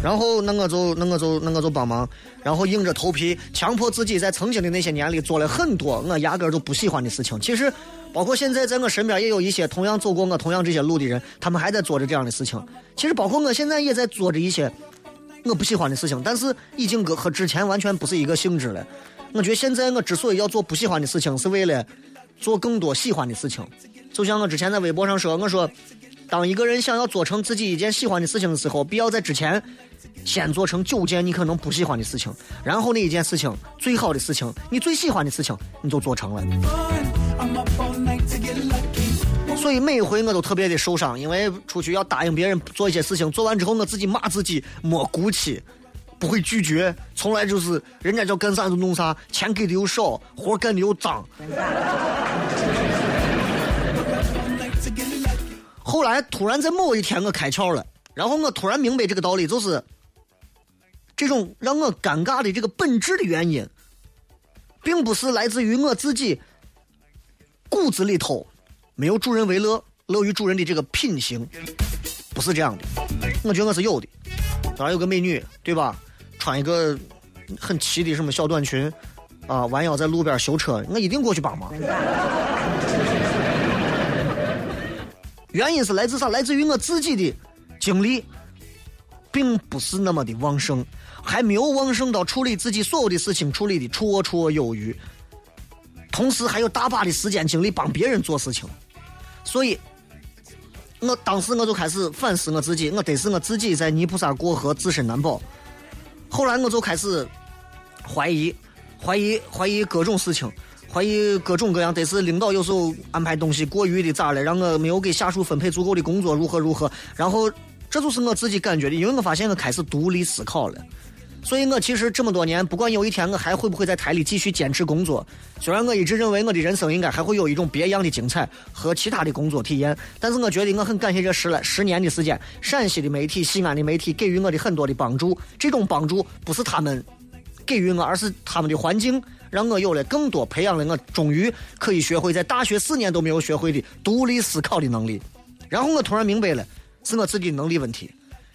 [0.04, 2.10] 然后那我就那我就那我就帮忙，
[2.44, 7.40] 然后硬着头皮，强迫自己在曾经的那些年里做了很多我压根儿都不喜欢的事情。
[7.40, 7.72] 其实。
[8.14, 12.62] 包括现在在我身边也有一些同样走过我同样这些路的人，他们还在做着这样的事情。
[12.94, 14.70] 其实包括我现在也在做着一些
[15.46, 18.86] 我不喜欢的事情，但是已经和和之前完全不是一个性质了。
[19.32, 21.86] 我觉得现在我之所以要做不喜欢的事情，是为了
[22.38, 23.66] 做更多喜欢的事情。
[24.12, 25.72] 就像我之前在微博上说，我说，
[26.28, 29.64] 当一个人想要做成自己一件喜欢的事情的时候，必要在之前
[30.24, 36.44] 先做成九件你可能不喜欢的事情，然后那一件事情最好的事情，你最喜欢的事情，你就做成了。
[39.58, 45.62] 所以每回我都特别的受伤，因为出去要答应别人做一些事情，做完之后我自己骂自己没骨气，
[46.18, 51.24] 不会拒绝，从来就是人家叫干啥就弄啥，钱给的又少，活干的又脏。
[55.84, 59.84] 后来突然在某一天我开窍了，然后我突然明白这个道理，就是
[61.22, 63.64] 这种让我尴尬的这个本质的原因，
[64.82, 66.42] 并不是来自于我自己。
[67.70, 68.48] 骨子里头
[68.96, 71.48] 没有助人为乐、乐于助人的这个品行，
[72.34, 72.84] 不是这样的。
[73.44, 74.08] 我觉得我是有的。
[74.76, 75.96] 当然有个美女，对吧？
[76.40, 76.98] 穿一个
[77.60, 78.92] 很齐的什么小短裙，
[79.46, 81.72] 啊，弯腰在路边修车，我一定过去帮忙。
[85.52, 86.30] 原因是来自啥？
[86.30, 87.38] 来自于我自己的
[87.80, 88.26] 经历，
[89.32, 90.86] 并不是那么的旺盛，
[91.24, 94.96] 还没有旺盛到处理自己所有的事情处理的绰绰有余。
[96.12, 98.68] 同时还有大把的时间精力帮别人做事情，
[99.46, 99.80] 所以，
[101.00, 105.42] 我当时我就开始反思我自己，我得是我自己在泥菩萨过河，自身难保。
[106.30, 107.26] 后来我就开始
[108.06, 108.54] 怀疑，
[109.02, 110.52] 怀疑，怀疑各种事情，
[110.92, 116.92] 怀疑各种各样，得是领导有时候安排东西过于的咋了，让我没有给下属分配足够的工作，如何如何。
[117.16, 117.50] 然后
[117.92, 120.82] 这就是我自己感觉的，因为我发现我开始独立思考了。
[121.44, 125.26] 所以我其实这么多年，不管有一天我还会不会在台里继续坚持工作，
[125.60, 135.38] 虽然我一直认为我的人生应该还会有一种别样的精彩和其他的工作体验，但是我觉得我很感谢这十来十年的时间，陕西的媒体、西安的媒体给予我的很多的帮助。
[135.60, 137.04] 这种帮助不是他们
[137.66, 145.20] 给予我，而是他们的环境让我有了更多，培养了我终于可以学会在大学四年都没有学会的独立思考的能力。
[145.68, 146.64] 然后我突然明白了，
[147.04, 148.12] 是我自己的能力问题。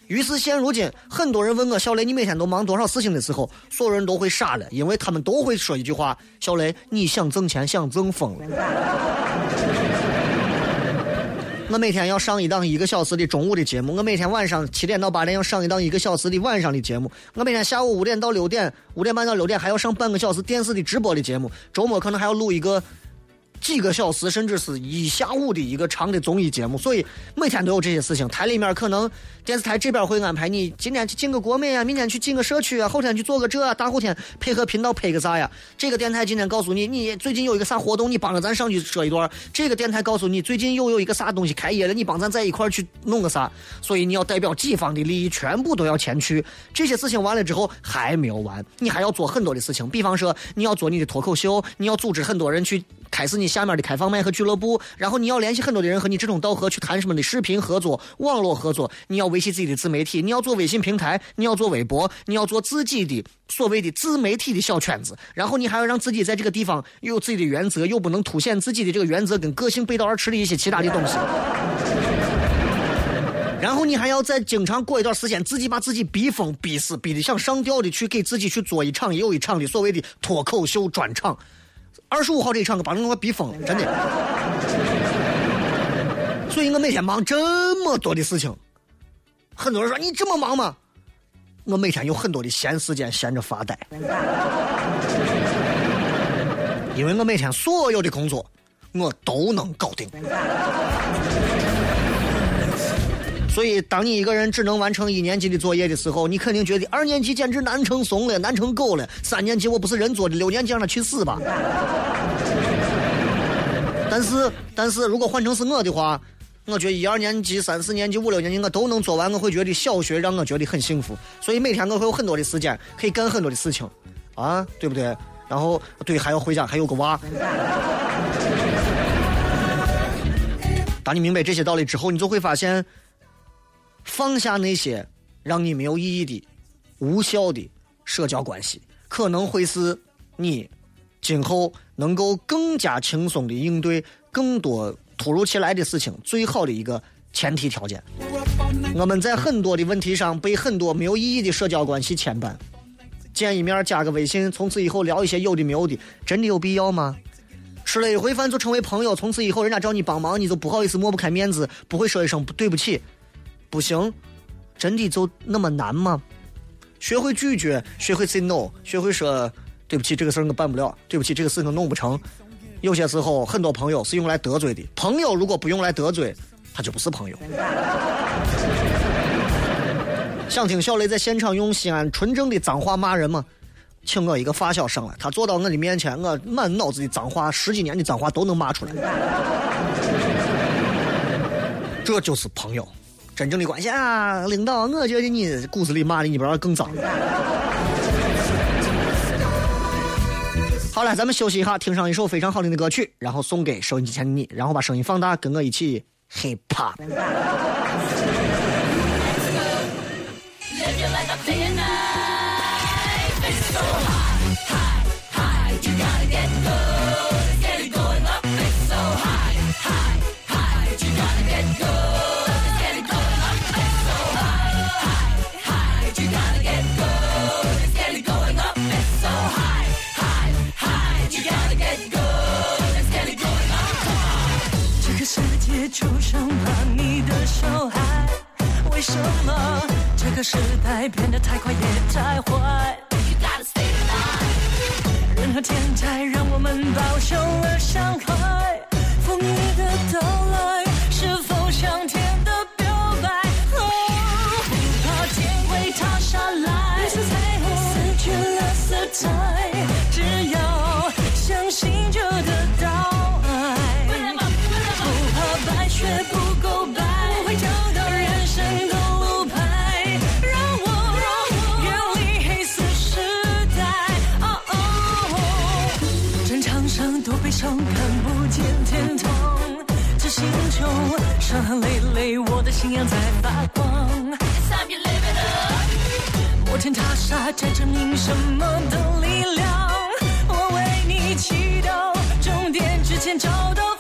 [0.09, 8.47] 于是现如今，很多人问我小雷，你每天都忙多少事情的时候，所有人都会傻了，因为他们都会说一句话：小雷，你想挣钱，想挣疯了。
[11.69, 22.81] 我每天要上一档一个小时的中午的节目，我每天晚上七点到八点要上一档一个小时的晚上的节目，我每天下午五点到六点，五点半到六点还要上半个小时电视的直播的节目，周末可能还要录一个。
[23.67, 28.29] 几个小时，甚至是一下午的一个长的综艺节目，所以每天都有这些事情。
[28.29, 29.11] 台里面可能
[29.45, 35.51] 电视台这边会安排你今天去进个国美啊，明天去进个社区啊，后天去做个这，大后天配合频道配个啥呀？
[35.77, 39.29] 这个电台今天告诉你，你最近有一个啥活动，你帮着咱上去说一段。
[39.53, 43.51] 这个电台告诉你，最近又有一个啥东西开业了，你帮咱在一块去弄个啥。
[43.83, 46.45] 所以你要代表几方的利益，全部都要前去。
[46.73, 52.85] 这些事情完了之后还没有完，你还要做很多的事情，比方说你要做你的脱口秀，你要组织很多人去。
[53.17, 58.93] 开始你下面的开放麦和俱乐部，然后你要联系很多的人和你志同道合去谈什么的视频合作、网络合作。
[59.07, 65.17] 你要维系自己的自媒体，你要做微信平台，你要做微博，你要做自己的所谓的自媒体的小圈子。
[65.33, 71.17] 然后你还要让自己在这个地方有自己的原则，又不能凸显自己的这个原则跟个性背道而驰的一些其他的东西。
[73.63, 81.35] 然后你还要在经常过一段时间，自己把自己逼疯、逼死、逼得想上吊的去给自己去做一场又一场的所谓的脱口秀专场。
[82.09, 83.85] 二十五号这一场，把我逼疯了，真的。
[86.51, 88.55] 所以我每天忙这么多的事情，
[89.55, 90.77] 很多人说你这么忙吗？
[91.65, 93.77] 我每天有很多的闲时间，闲着发呆。
[96.95, 98.47] 因为我每天所有的工作，
[98.93, 100.09] 我都能搞定。
[103.57, 109.09] 所以，当你一个人只能完成一年级的作业的时候，你肯定觉得二年级简直难成怂了，难成狗了。
[109.23, 111.39] 三年级我不是人做的，六年级让他去死吧。
[114.11, 116.21] 但是，但是如果换成是我的话，
[116.67, 121.17] 我觉得一二年级、三四年级、五六年级我都能做完，我会觉得小学让我觉得很幸福。
[121.41, 123.89] 所以每天我会有很多的时间可以干很多的事情，
[124.35, 125.05] 啊，对不对？
[125.49, 127.19] 然后对，还要回家，还有个娃。
[131.03, 132.85] 当你明白这些道理之后，你就会发现。
[134.07, 135.07] 放下那些
[135.43, 136.43] 让你没有意义的、
[137.01, 137.69] 无效的
[138.05, 139.97] 社交关系，可能会是
[140.37, 140.69] 你
[141.21, 148.03] 今后能够更加轻松的应对更多突如其来的事情最好的一个前提条件。
[148.95, 152.55] 我们在很多的问题上被很多没有意义的社交关系牵绊，
[153.35, 157.17] 见一面加个微信，从此以后聊一些有的没有的，真的有必要吗？
[157.85, 163.01] 吃了一回饭就成为朋友，从此以后人家找你帮忙，你就不好意思、抹不开面子，不会说一声对不起。
[163.77, 164.11] 不行，
[164.79, 166.19] 真的就那么难吗？
[166.99, 169.53] 学会拒绝，学会 say no，学会说
[169.87, 172.19] 对不起，这个事儿我办不了，对不起，这个事我弄不成。
[172.81, 174.83] 有些时候，很多朋友是用来得罪的。
[174.97, 176.35] 朋友如果不用来得罪，
[176.73, 177.37] 他就不是朋友。
[180.49, 183.45] 想听小雷在现场用西安纯正的脏话骂人吗？
[184.07, 188.93] 请我一个发小上来，他坐到我的面前，我满脑子的脏话，十几年的脏话都能骂出来。
[192.03, 192.89] 这就是朋友。
[193.37, 196.91] 真正的关系啊，领导，我觉得你骨子里骂的你不知道更脏。
[200.95, 206.95] 好了，咱们休息一下，听上一首非常好听的歌曲，然后送给收音机前的你，然后把声音放大，跟我一起 hip hop。
[238.97, 239.13] 为什
[239.45, 239.83] 么
[240.17, 241.79] 这个时代变得太快也
[242.15, 242.99] 太坏？
[245.37, 248.81] 人和天才让我们饱受了伤害，
[249.21, 250.86] 风雨的到来
[283.05, 283.85] 在发光。
[286.65, 289.91] 摩天大厦在证明什么的力量？
[290.47, 293.96] 我为你祈祷，终点之前找到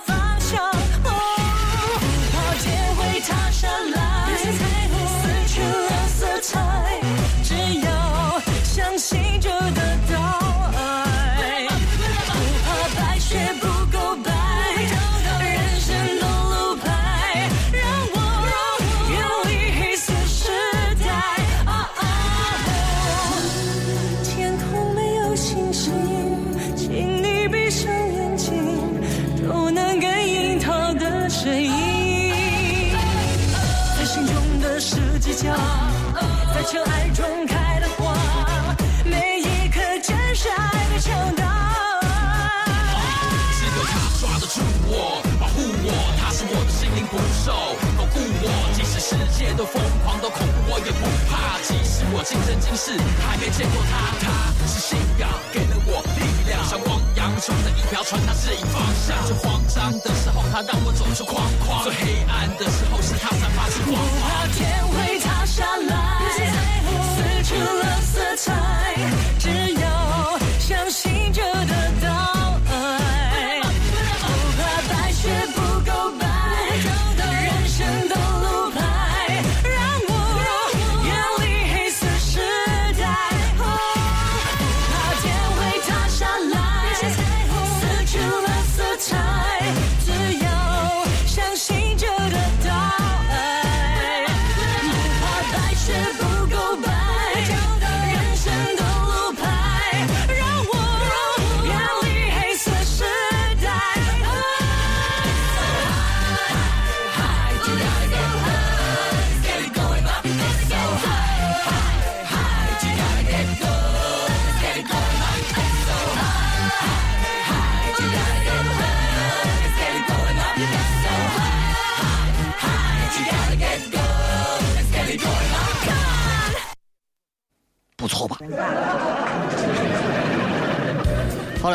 [52.18, 59.20] 我今生今世还没见过他，他是信仰，给了我力量，像汪洋中的一条船，他指引方向。
[59.26, 64.48] 最慌张的时候，他让我走出框框；最黑暗的时候，是他散发出光芒。
[64.56, 66.24] 天会塌下来，
[67.12, 68.48] 撕去了色彩，
[69.38, 71.75] 只要相信着的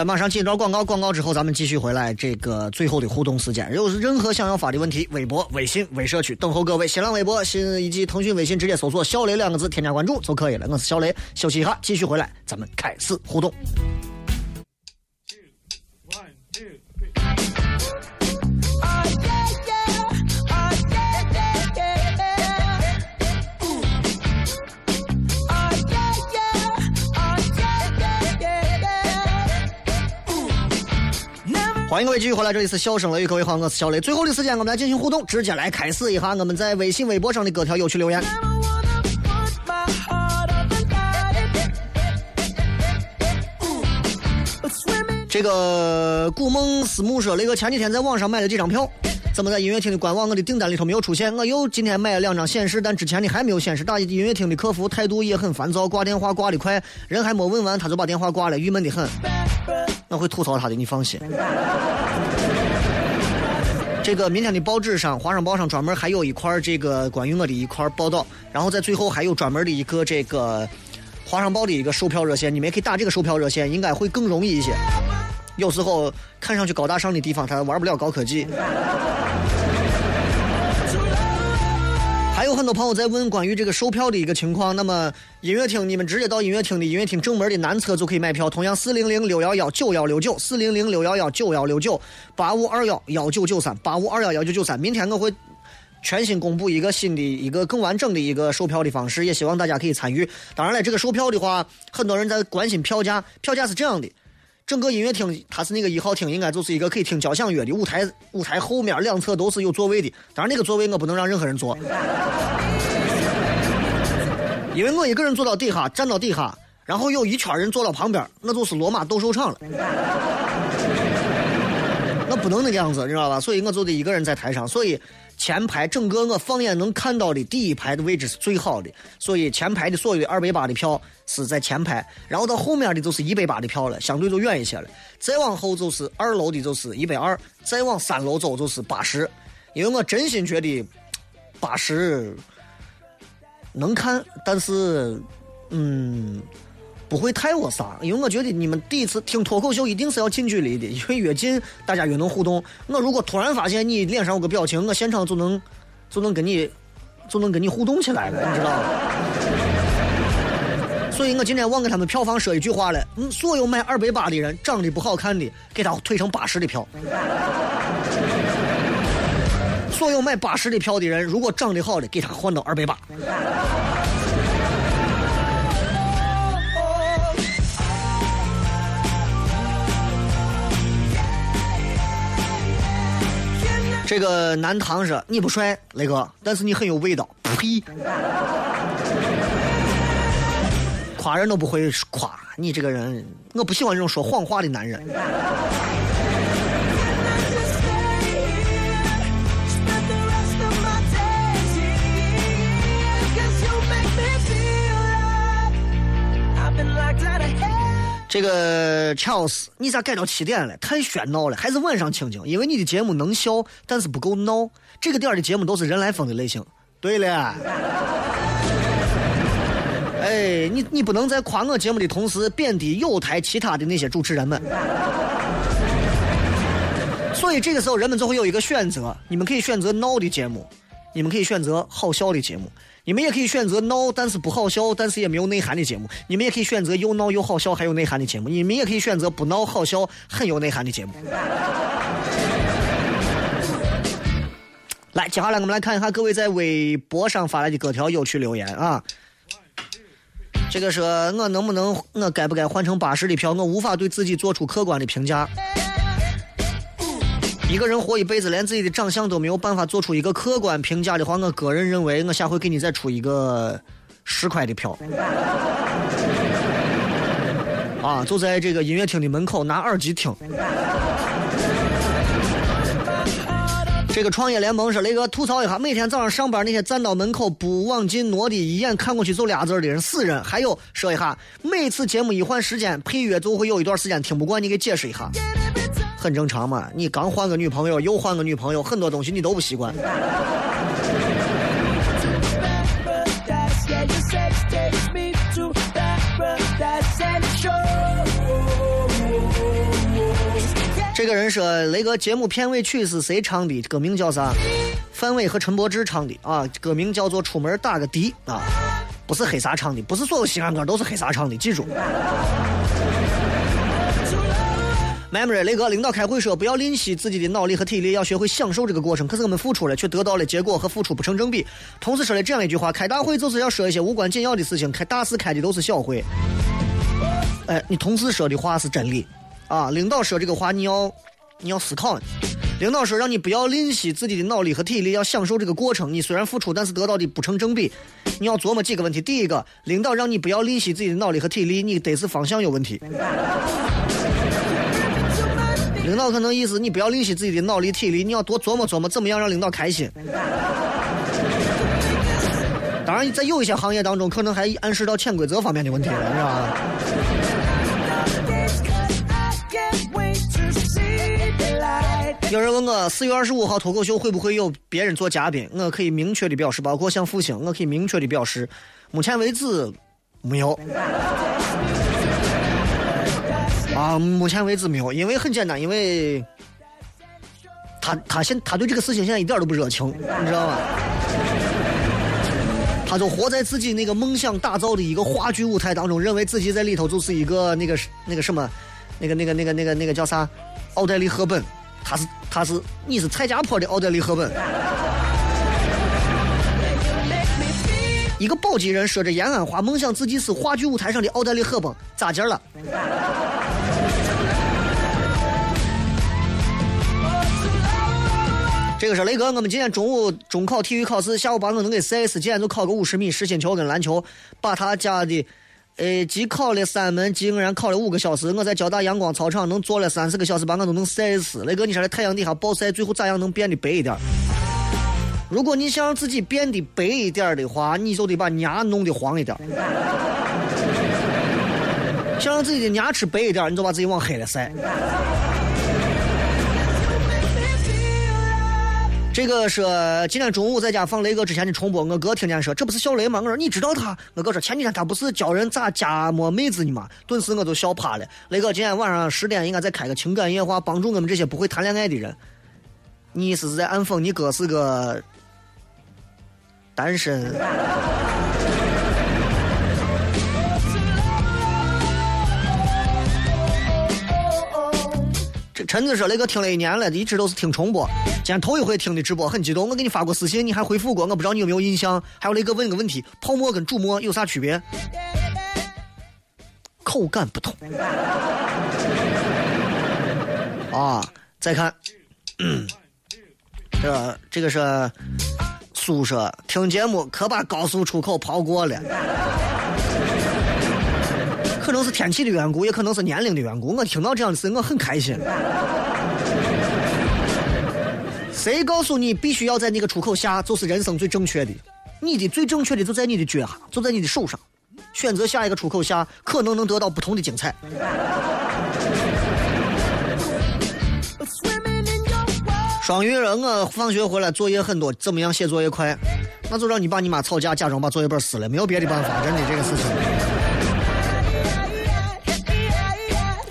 [0.05, 3.71] 马上进一段广告，广告之后咱们继续回来这个最后的互动时间。
[3.73, 6.87] 有任何想要法律问题，微博、微信、微社区等候各位。
[6.87, 10.67] 新浪微博、新以及腾讯微信直接搜索“小雷”两个字，添加关注就可以了。
[10.69, 13.53] 我是小雷，休息一下，继续回来，咱们开始互动。
[31.91, 33.99] 欢迎各位继续回来，这里是笑声雷雨，各位好，我是小雷。
[33.99, 38.23] 最后的时间，我们来进行互动，直接来开始一下我们在微信、微博上的各条有趣留言。
[45.27, 48.89] 这个古梦思慕说，那个前几天在网上买了几张票，
[49.33, 51.33] 怎么在音乐厅的官网我的订单里头没有出现？
[51.35, 53.83] 我又今天买了两张显示，但之前的还没有显示。
[53.83, 59.07] 打音乐厅的客服态度也很烦躁，挂电话挂的快，人还没问完他就把电话挂了，郁闷的很。
[60.09, 61.19] 我会吐槽他的，你放心。
[64.03, 70.67] 这个明天的报纸上，《华商报》上专门还有一块这个关于我的一块报道，然后在最后还有专门的一个这个
[71.25, 74.73] 《华商报》的一个售票热线，你们也可以打这个售票热线，应该会更容易一些。
[75.55, 78.45] 有时候看上去高大上的地方，他玩不了高科技。
[82.51, 84.75] 有很多朋友在问关于这个售票的一个情况。
[84.75, 88.49] 那么音乐厅，你们直接到音乐厅的音乐厅正门的南侧就可以买票。
[88.49, 91.99] 同样，四零零六幺幺九幺六九，四零零六幺幺九幺六九，
[92.35, 94.77] 八五二幺幺九九三，八五二幺幺九九三。
[94.77, 95.33] 明天我会
[96.03, 100.27] 全新公布一个新的一个更完整的一个售票的方式，也希望大家可以参与。
[100.53, 104.11] 当然了，这个售票的话，很多人在关心票价，票价是这样的。
[104.65, 108.09] 整个音乐厅，它是那个一号厅，应该就是一个可以听交响乐的舞台。
[108.31, 111.77] 舞台后面两侧都是有座位的，当然那个座位我不能让任何人坐，
[114.73, 119.57] 因为我一个人坐到底下，站到底下，然后有一圈人坐到旁边，那就是罗马斗兽场了。
[122.29, 123.39] 我不能那个样子，你知道吧？
[123.41, 124.97] 所以我就得一个人在台上，所以。
[125.41, 134.87] 前排整个我放眼能看到的第一排的位置是最好的，所以前排的所有二百八的票是在前排，然后到后面的就是一百八的票了，相对就远一些了。
[135.17, 139.27] 再往后就是二楼的就是一百二，再往三楼走就是八十。
[139.73, 140.85] 因为我真心觉得
[141.59, 142.37] 八十
[143.73, 145.19] 能看，但是
[145.71, 146.39] 嗯。
[147.11, 152.63] 不会太我撒，因为我觉得你们第一次听脱口秀一定是要近距离的，因为越近大家越能互动。
[152.87, 155.61] 我如果突然发现你脸上有个表情，我现场就能
[156.09, 156.69] 就能跟你
[157.27, 158.83] 就能跟你互动起来了，你知道吗？
[161.11, 166.81] 所以我今天忘给他们票房说一句话了：嗯，所有买二百八的人，长得不好看的，给他退成八十的票；
[169.91, 172.97] 所有买八十的票的人，如果长得好的，给他换到二百八。
[184.11, 187.25] 这个南唐说你不帅，雷哥，但是你很有味道。
[187.57, 187.81] 呸！
[191.17, 195.01] 夸人都不会夸，你这个人，我不喜欢这种说谎话的男人。
[208.31, 210.77] 这个 Charles，你咋改到七点了？
[210.77, 212.41] 太喧闹了，还是晚上清静？
[212.45, 214.69] 因为你的节目能笑，但是不够闹。
[215.01, 216.65] 这个点的节目都是人来疯的类型，
[217.01, 217.53] 对了。
[220.21, 224.61] 哎，你你不能在夸我节目的同时贬低有台其他的那些主持人们。
[227.33, 230.65] 所以这个时候人们就会有一个选择，你们可以选择闹的节目，
[231.13, 232.71] 你们可以选择好笑的节目，
[233.11, 241.11] 你们也可以选择闹但是不好笑，但是也没有内涵的节目，你们也可以选择又闹又好笑还有内涵的节目，你们也可以选择不闹好笑很有内涵的节目。
[245.11, 249.03] 来，接下来我们来看一下各位在微博上发来的各条有趣留言啊。
[250.69, 253.51] 这个说我能不能，我该不该换成八十的票？
[253.51, 255.49] 我无法对自己做出客观的评价。
[257.71, 263.79] 一个人活一辈子，连自己的长相都没有办法做出一个客观评价的话，我个人认为，我下回给你再出一个
[264.25, 264.91] 十块的票。
[268.03, 270.35] 啊，就在这个音乐厅的门口拿耳机听。
[274.13, 280.43] 这个创业联盟是：“雷哥吐槽一下，每天早上上班那些站到门口不往进挪的，一眼看过去就俩字的人，死人。
[280.43, 285.31] 还有说一下，每次节目一换时间，配乐就会有一段时间听不惯，你给解释一下。
[286.17, 289.93] 很正常嘛，你刚换个女朋友，又换个女朋友，很多东西你都不习惯。
[301.21, 303.79] 这个人说：“雷哥，节目片尾曲是谁唱的？
[303.83, 304.51] 歌名叫啥？
[305.13, 308.59] 范伟和陈柏芝唱的啊，歌名叫做《出门打个的》啊，
[309.27, 311.85] 不是黑撒唱的，不是所有西安歌都是黑撒唱的，记住。
[315.31, 319.27] Memory，雷哥，领导开会说不要吝惜自己的脑力和体力，要学会享受这个过程。
[319.27, 321.63] 可是我们付出了，却得到了结果和付出不成正比。
[321.99, 326.23] 同时说了这样一句话：开大会就是要说一些无关紧要的事情，开大事开的都是小会。
[327.67, 329.27] 哎，你同事说的话是真理。”
[329.71, 331.09] 啊，领导说这个话，你要
[331.59, 332.19] 你要思考。
[332.81, 336.13] 领导说让你不要吝惜自己的脑力和体力，要享受这个过程。
[336.13, 337.89] 你虽然付出，但是得到的不成正比。
[338.37, 339.21] 你要琢磨几个问题。
[339.21, 343.01] 第一个，领导让你不要吝惜自己的脑力和体力，你得是方向有问题。
[346.03, 350.11] 领导可能意思你不要吝惜自己的脑力体力，你要多琢磨琢磨怎么样让领导开心。
[353.05, 356.77] 当然，在有一些行业当中，可能还暗示到潜规则方面的问题了，你知道吧？
[362.51, 365.69] 有人问我四月二十五号脱口秀会不会有别人做嘉宾？
[365.73, 368.67] 我可以明确的表示，包括像复兴，我可以明确的表示，
[369.09, 369.89] 目前为止
[370.41, 370.77] 没有。
[373.95, 376.43] 啊，目前为止没有，因为很简单，因为
[378.01, 380.77] 他他现他对这个事情现在一点都不热情，你知道吗？
[383.07, 388.69] 他就活在自己那个梦想打造的一个话剧舞台当中，认为自己在里头就是一个那个那个什么，
[389.19, 390.45] 那个那个那个那个那个叫啥？
[390.95, 391.63] 奥黛丽·赫本。
[392.03, 394.51] 他是他是你是蔡家坡的奥黛丽·赫本，
[398.37, 402.61] 一个宝鸡人说着延安话，梦想自己是话剧舞台上的奥黛丽·赫本，咋劲了？
[408.99, 414.23] 这个是雷哥，我们今天中午中考体育考试，下午把我能给 CS，今天就考个五十米实心球跟篮球，
[414.59, 415.45] 把他家的。
[415.97, 418.51] 呃，既考了三门，竟然考了五个小时。
[418.53, 421.63] 我在交大阳光操场能坐了三四个小时，把我都能晒死。
[421.63, 424.15] 雷哥，你说这太阳底下暴晒，最后咋样能变得白一点？
[425.49, 429.55] 如果你想让自己变得白一点的话，你就得把牙弄得黄一点。
[432.39, 434.71] 想让自己的牙齿白一点，你就把自己往黑了晒。
[439.33, 443.39] 这个说今天中午在家放雷哥之前的重播，我哥听见说这不是小雷吗？
[443.39, 444.15] 我说你知道他？
[444.33, 447.07] 我哥说前几天他不是教人咋加摸妹子呢吗？
[447.25, 448.25] 顿时我就笑趴了。
[448.49, 452.35] 雷哥今天晚上十点应该再开个情感夜话，帮助我们这些不会谈恋爱的人。
[453.31, 455.23] 你意思是在暗讽你哥是个
[456.93, 457.55] 单身？
[465.73, 468.05] 这陈子说：“雷哥听了一年了，一直都是听重播，
[468.43, 469.87] 今天头一回听的直播，很激动。
[469.87, 472.21] 我给你发过私信，你还回复过，我不知道你有没有印象。
[472.39, 474.81] 还有雷哥问个问题：泡沫跟煮沫有啥区别？
[477.03, 477.71] 口感不同。
[480.91, 481.23] 啊，
[481.59, 481.93] 再看，
[484.01, 485.11] 这这个是
[485.93, 488.99] 宿舍听节目，可把高速出口跑过了。”
[491.79, 493.95] 可能是天气的缘故，也可能是年龄的缘故。
[493.95, 495.37] 我听到这样的事，我很开心。
[498.61, 501.71] 谁告诉你必须要在那个出口下就是人生最正确的？
[502.19, 504.59] 你的最正确的就在你的脚下，就在你的手上。
[505.13, 507.73] 选择下一个出口下，可能能得到不同的精彩。
[513.01, 516.15] 双鱼人，我放学回来作业很多，怎么样写作业快？
[516.69, 520.05] 那就让你爸你妈吵架，假装把作业本撕了，没有别的办法，真的这个事情。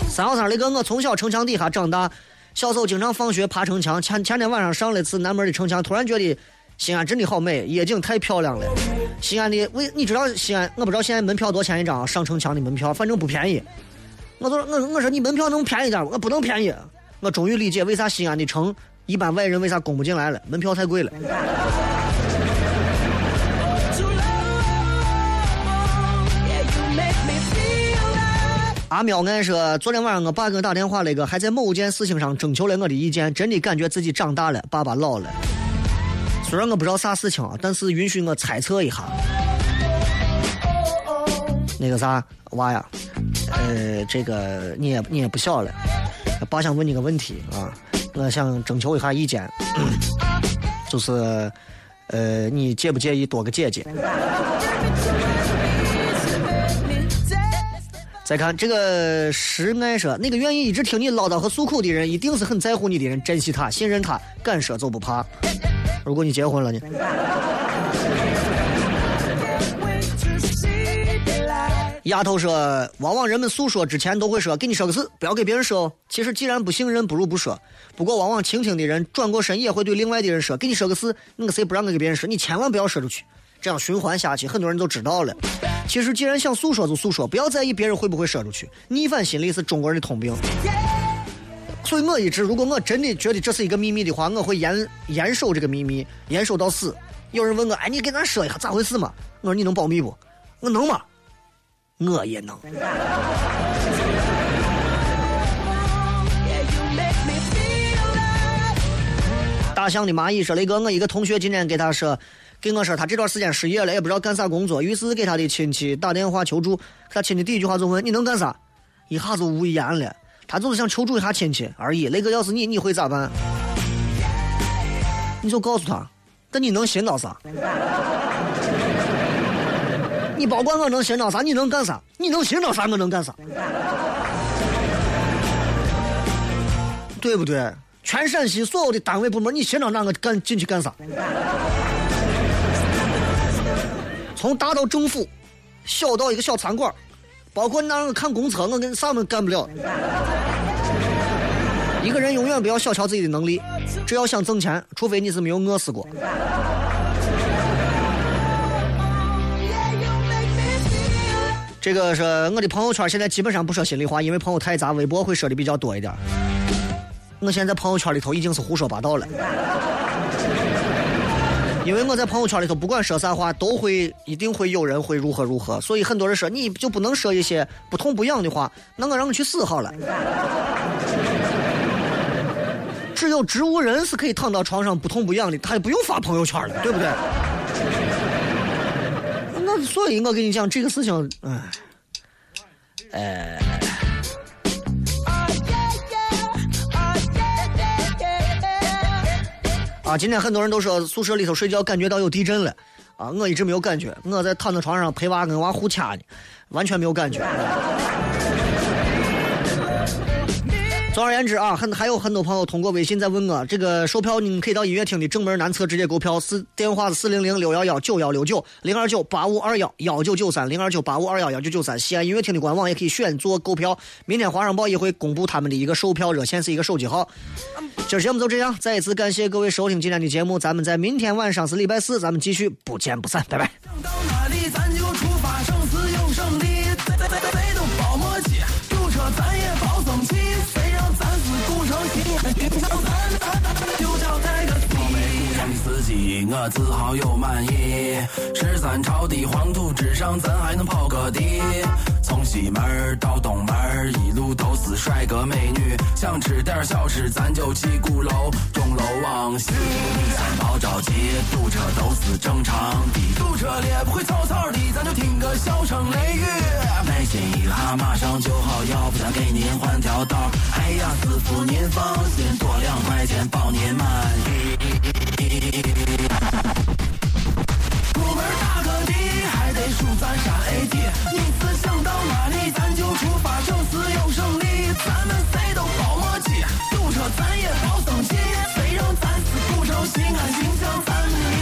[0.08, 2.10] 三号三那个，我从小城墙底下长大，
[2.54, 4.00] 小时候经常放学爬城墙。
[4.00, 6.36] 前前天晚上上了次南门的城墙，突然觉得
[6.78, 8.66] 西安真的好美，夜景太漂亮了。
[9.20, 13.62] 西安的为你知道西安，我不知道现在门票多少钱一张，上城墙的门票反正不便宜。
[14.38, 16.10] 我说我我说你门票能便宜点吗？
[16.12, 16.72] 我不能便宜。
[17.20, 18.74] 我终于理解为啥西安的城
[19.06, 21.12] 一般外人为啥攻不进来了，门票太贵了。
[28.90, 35.30] 阿喵俺说，昨天晚上我爸给我打电话，那个还在某件事情上征求了我的意见，真的感觉自己长大了，爸爸老了。
[36.44, 39.04] 虽然我不知道啥事情啊，但是允许我猜测一下。
[41.78, 42.84] 那个啥娃呀，
[43.52, 45.70] 呃，这个你也你也不小了，
[46.48, 47.72] 爸想问你个问题啊，
[48.14, 49.48] 我想征求一下意见，
[50.90, 51.12] 就是
[52.08, 53.86] 呃，你介不介意多个姐姐？
[58.30, 65.26] 再看这个实爱说，那个愿意一直听你唠叨和诉苦的人，一定是很在乎你的人，珍惜他，信任他，敢说就不怕。
[66.04, 66.78] 如果你结婚了呢？
[72.04, 75.92] 丫头说，往往人们诉说之前都会说，给你说个事，不要给别人说哦。
[76.08, 77.60] 其实既然不信任，不如不说。
[77.96, 83.24] 不过往往倾听的人转过身也会对另外的人说，给你说个事，那个谁不让我给别人说，你千万不要说出去。
[83.60, 85.34] 这样循环下去，很多人都知道了。
[85.86, 88.68] 其实既然想诉说就诉说，不要在意别人会不会说出去。
[88.88, 90.34] 逆反心理是中国人的通病。
[91.84, 96.96] 所以我一直，如果我真的觉得这是一个秘密的话，我会严严守这个秘密，严守到死。
[97.32, 99.12] 有人问我，哎，你给咱说一下咋回事嘛？
[99.40, 100.16] 我说你能保密不？
[100.60, 101.00] 我能吗？
[101.98, 102.56] 我也能。
[109.74, 112.18] 大象的蚂蚁说：“雷哥，我一个同学今天给他说。”
[112.60, 116.78] 给我说，他这段时间失业了，也不知道干啥工作，于是给他的亲戚打电话求助。
[117.08, 118.54] 他亲戚第一句话就问：“你能干啥？”
[119.08, 120.14] 一下子无言了。
[120.46, 122.08] 他就是想求助一下亲戚而已。
[122.08, 123.30] 那个要是你，你会咋办？
[125.40, 126.06] 你就告诉他，
[126.50, 127.34] 但你能寻到啥？
[130.36, 131.40] 你包管我能寻到啥？
[131.40, 131.98] 你能干啥？
[132.18, 132.86] 你能寻到啥？
[132.86, 133.34] 我能干啥？
[137.22, 137.72] 对不对？
[138.02, 140.92] 全陕西所有的单位部门，你寻到哪个干进去干啥？
[144.40, 145.28] 从大到政府，
[145.84, 146.90] 小到一个小餐馆，
[147.52, 149.68] 包括你让我看公厕，我跟啥都干不了。
[152.02, 153.60] 一个人永远不要小瞧自己的能力，
[154.06, 156.08] 只要想挣钱，除非你是没有饿死过。
[161.82, 166.10] 这个是我的朋友圈，现在基本上不说心里话，因为朋友太杂，微博会说的比较多一点。
[167.40, 169.26] 我现在朋友圈里头已经是胡说八道了。
[171.90, 179.92] 因为我在朋友圈里头，不管说啥话，都会一定会有人会如何如何，所以很多人说你就不能说一些不痛不痒的话，那我让你去死好了。
[183.12, 187.08] 只有植物人是可以躺到床上不痛不痒的，他也不用发朋友圈了，对不对？
[189.64, 191.60] 那所以我跟你讲这个事情，哎，
[193.10, 193.58] 哎。
[200.10, 202.74] 啊，今天很多人都说宿舍里头睡觉感觉到有地震了，
[203.16, 206.22] 啊，我一直没有感觉，我在躺在床上陪娃跟娃互掐呢，
[206.70, 207.38] 完全没有感觉。
[211.12, 221.98] 总而言之啊，很还有很多朋友通过微信在问我，这个售票你们可以到音乐厅的正门南侧直接购票，四电话是四零零六幺幺九幺六九零二九八五二幺幺九九三零二九八五二幺幺九九三。
[221.98, 223.98] 西安音乐厅的官网也可以选座购票。
[224.24, 227.28] 明天华商报也会公布他们的一个售票热线是一个手机号。
[228.06, 233.70] 今儿节目就这样，再一次感谢各位收听今天的节目，咱们在明天晚上是礼拜四，咱们继续不见不散，拜拜。
[234.00, 235.26] 到哪里咱就出
[246.48, 248.18] 我自豪又满意。
[248.54, 251.60] 十三朝的黄土之上，咱还能跑个地。
[252.22, 255.96] 从西门到东门，一路都是帅哥美女。
[256.14, 259.72] 想吃点小吃，咱就去鼓楼钟楼往西。
[260.36, 261.12] 三跑着急，
[261.50, 263.20] 堵车都是正常的。
[263.36, 266.44] 堵车了不会草草的，咱就听个笑声雷雨。
[267.06, 270.50] 耐心一下，马上就好，要不咱给您换条道。
[270.76, 274.06] 哎呀，师傅您放心，多两块钱保您满
[274.46, 276.19] 意。
[278.58, 279.12] 打个的
[279.52, 280.98] 还得数咱山 a 地
[281.32, 284.64] 你是想到哪里咱就出发省时有省力
[285.04, 288.36] 咱们谁都包磨叽堵车咱也不生气
[288.74, 291.59] 谁让咱是古城西安形象咱们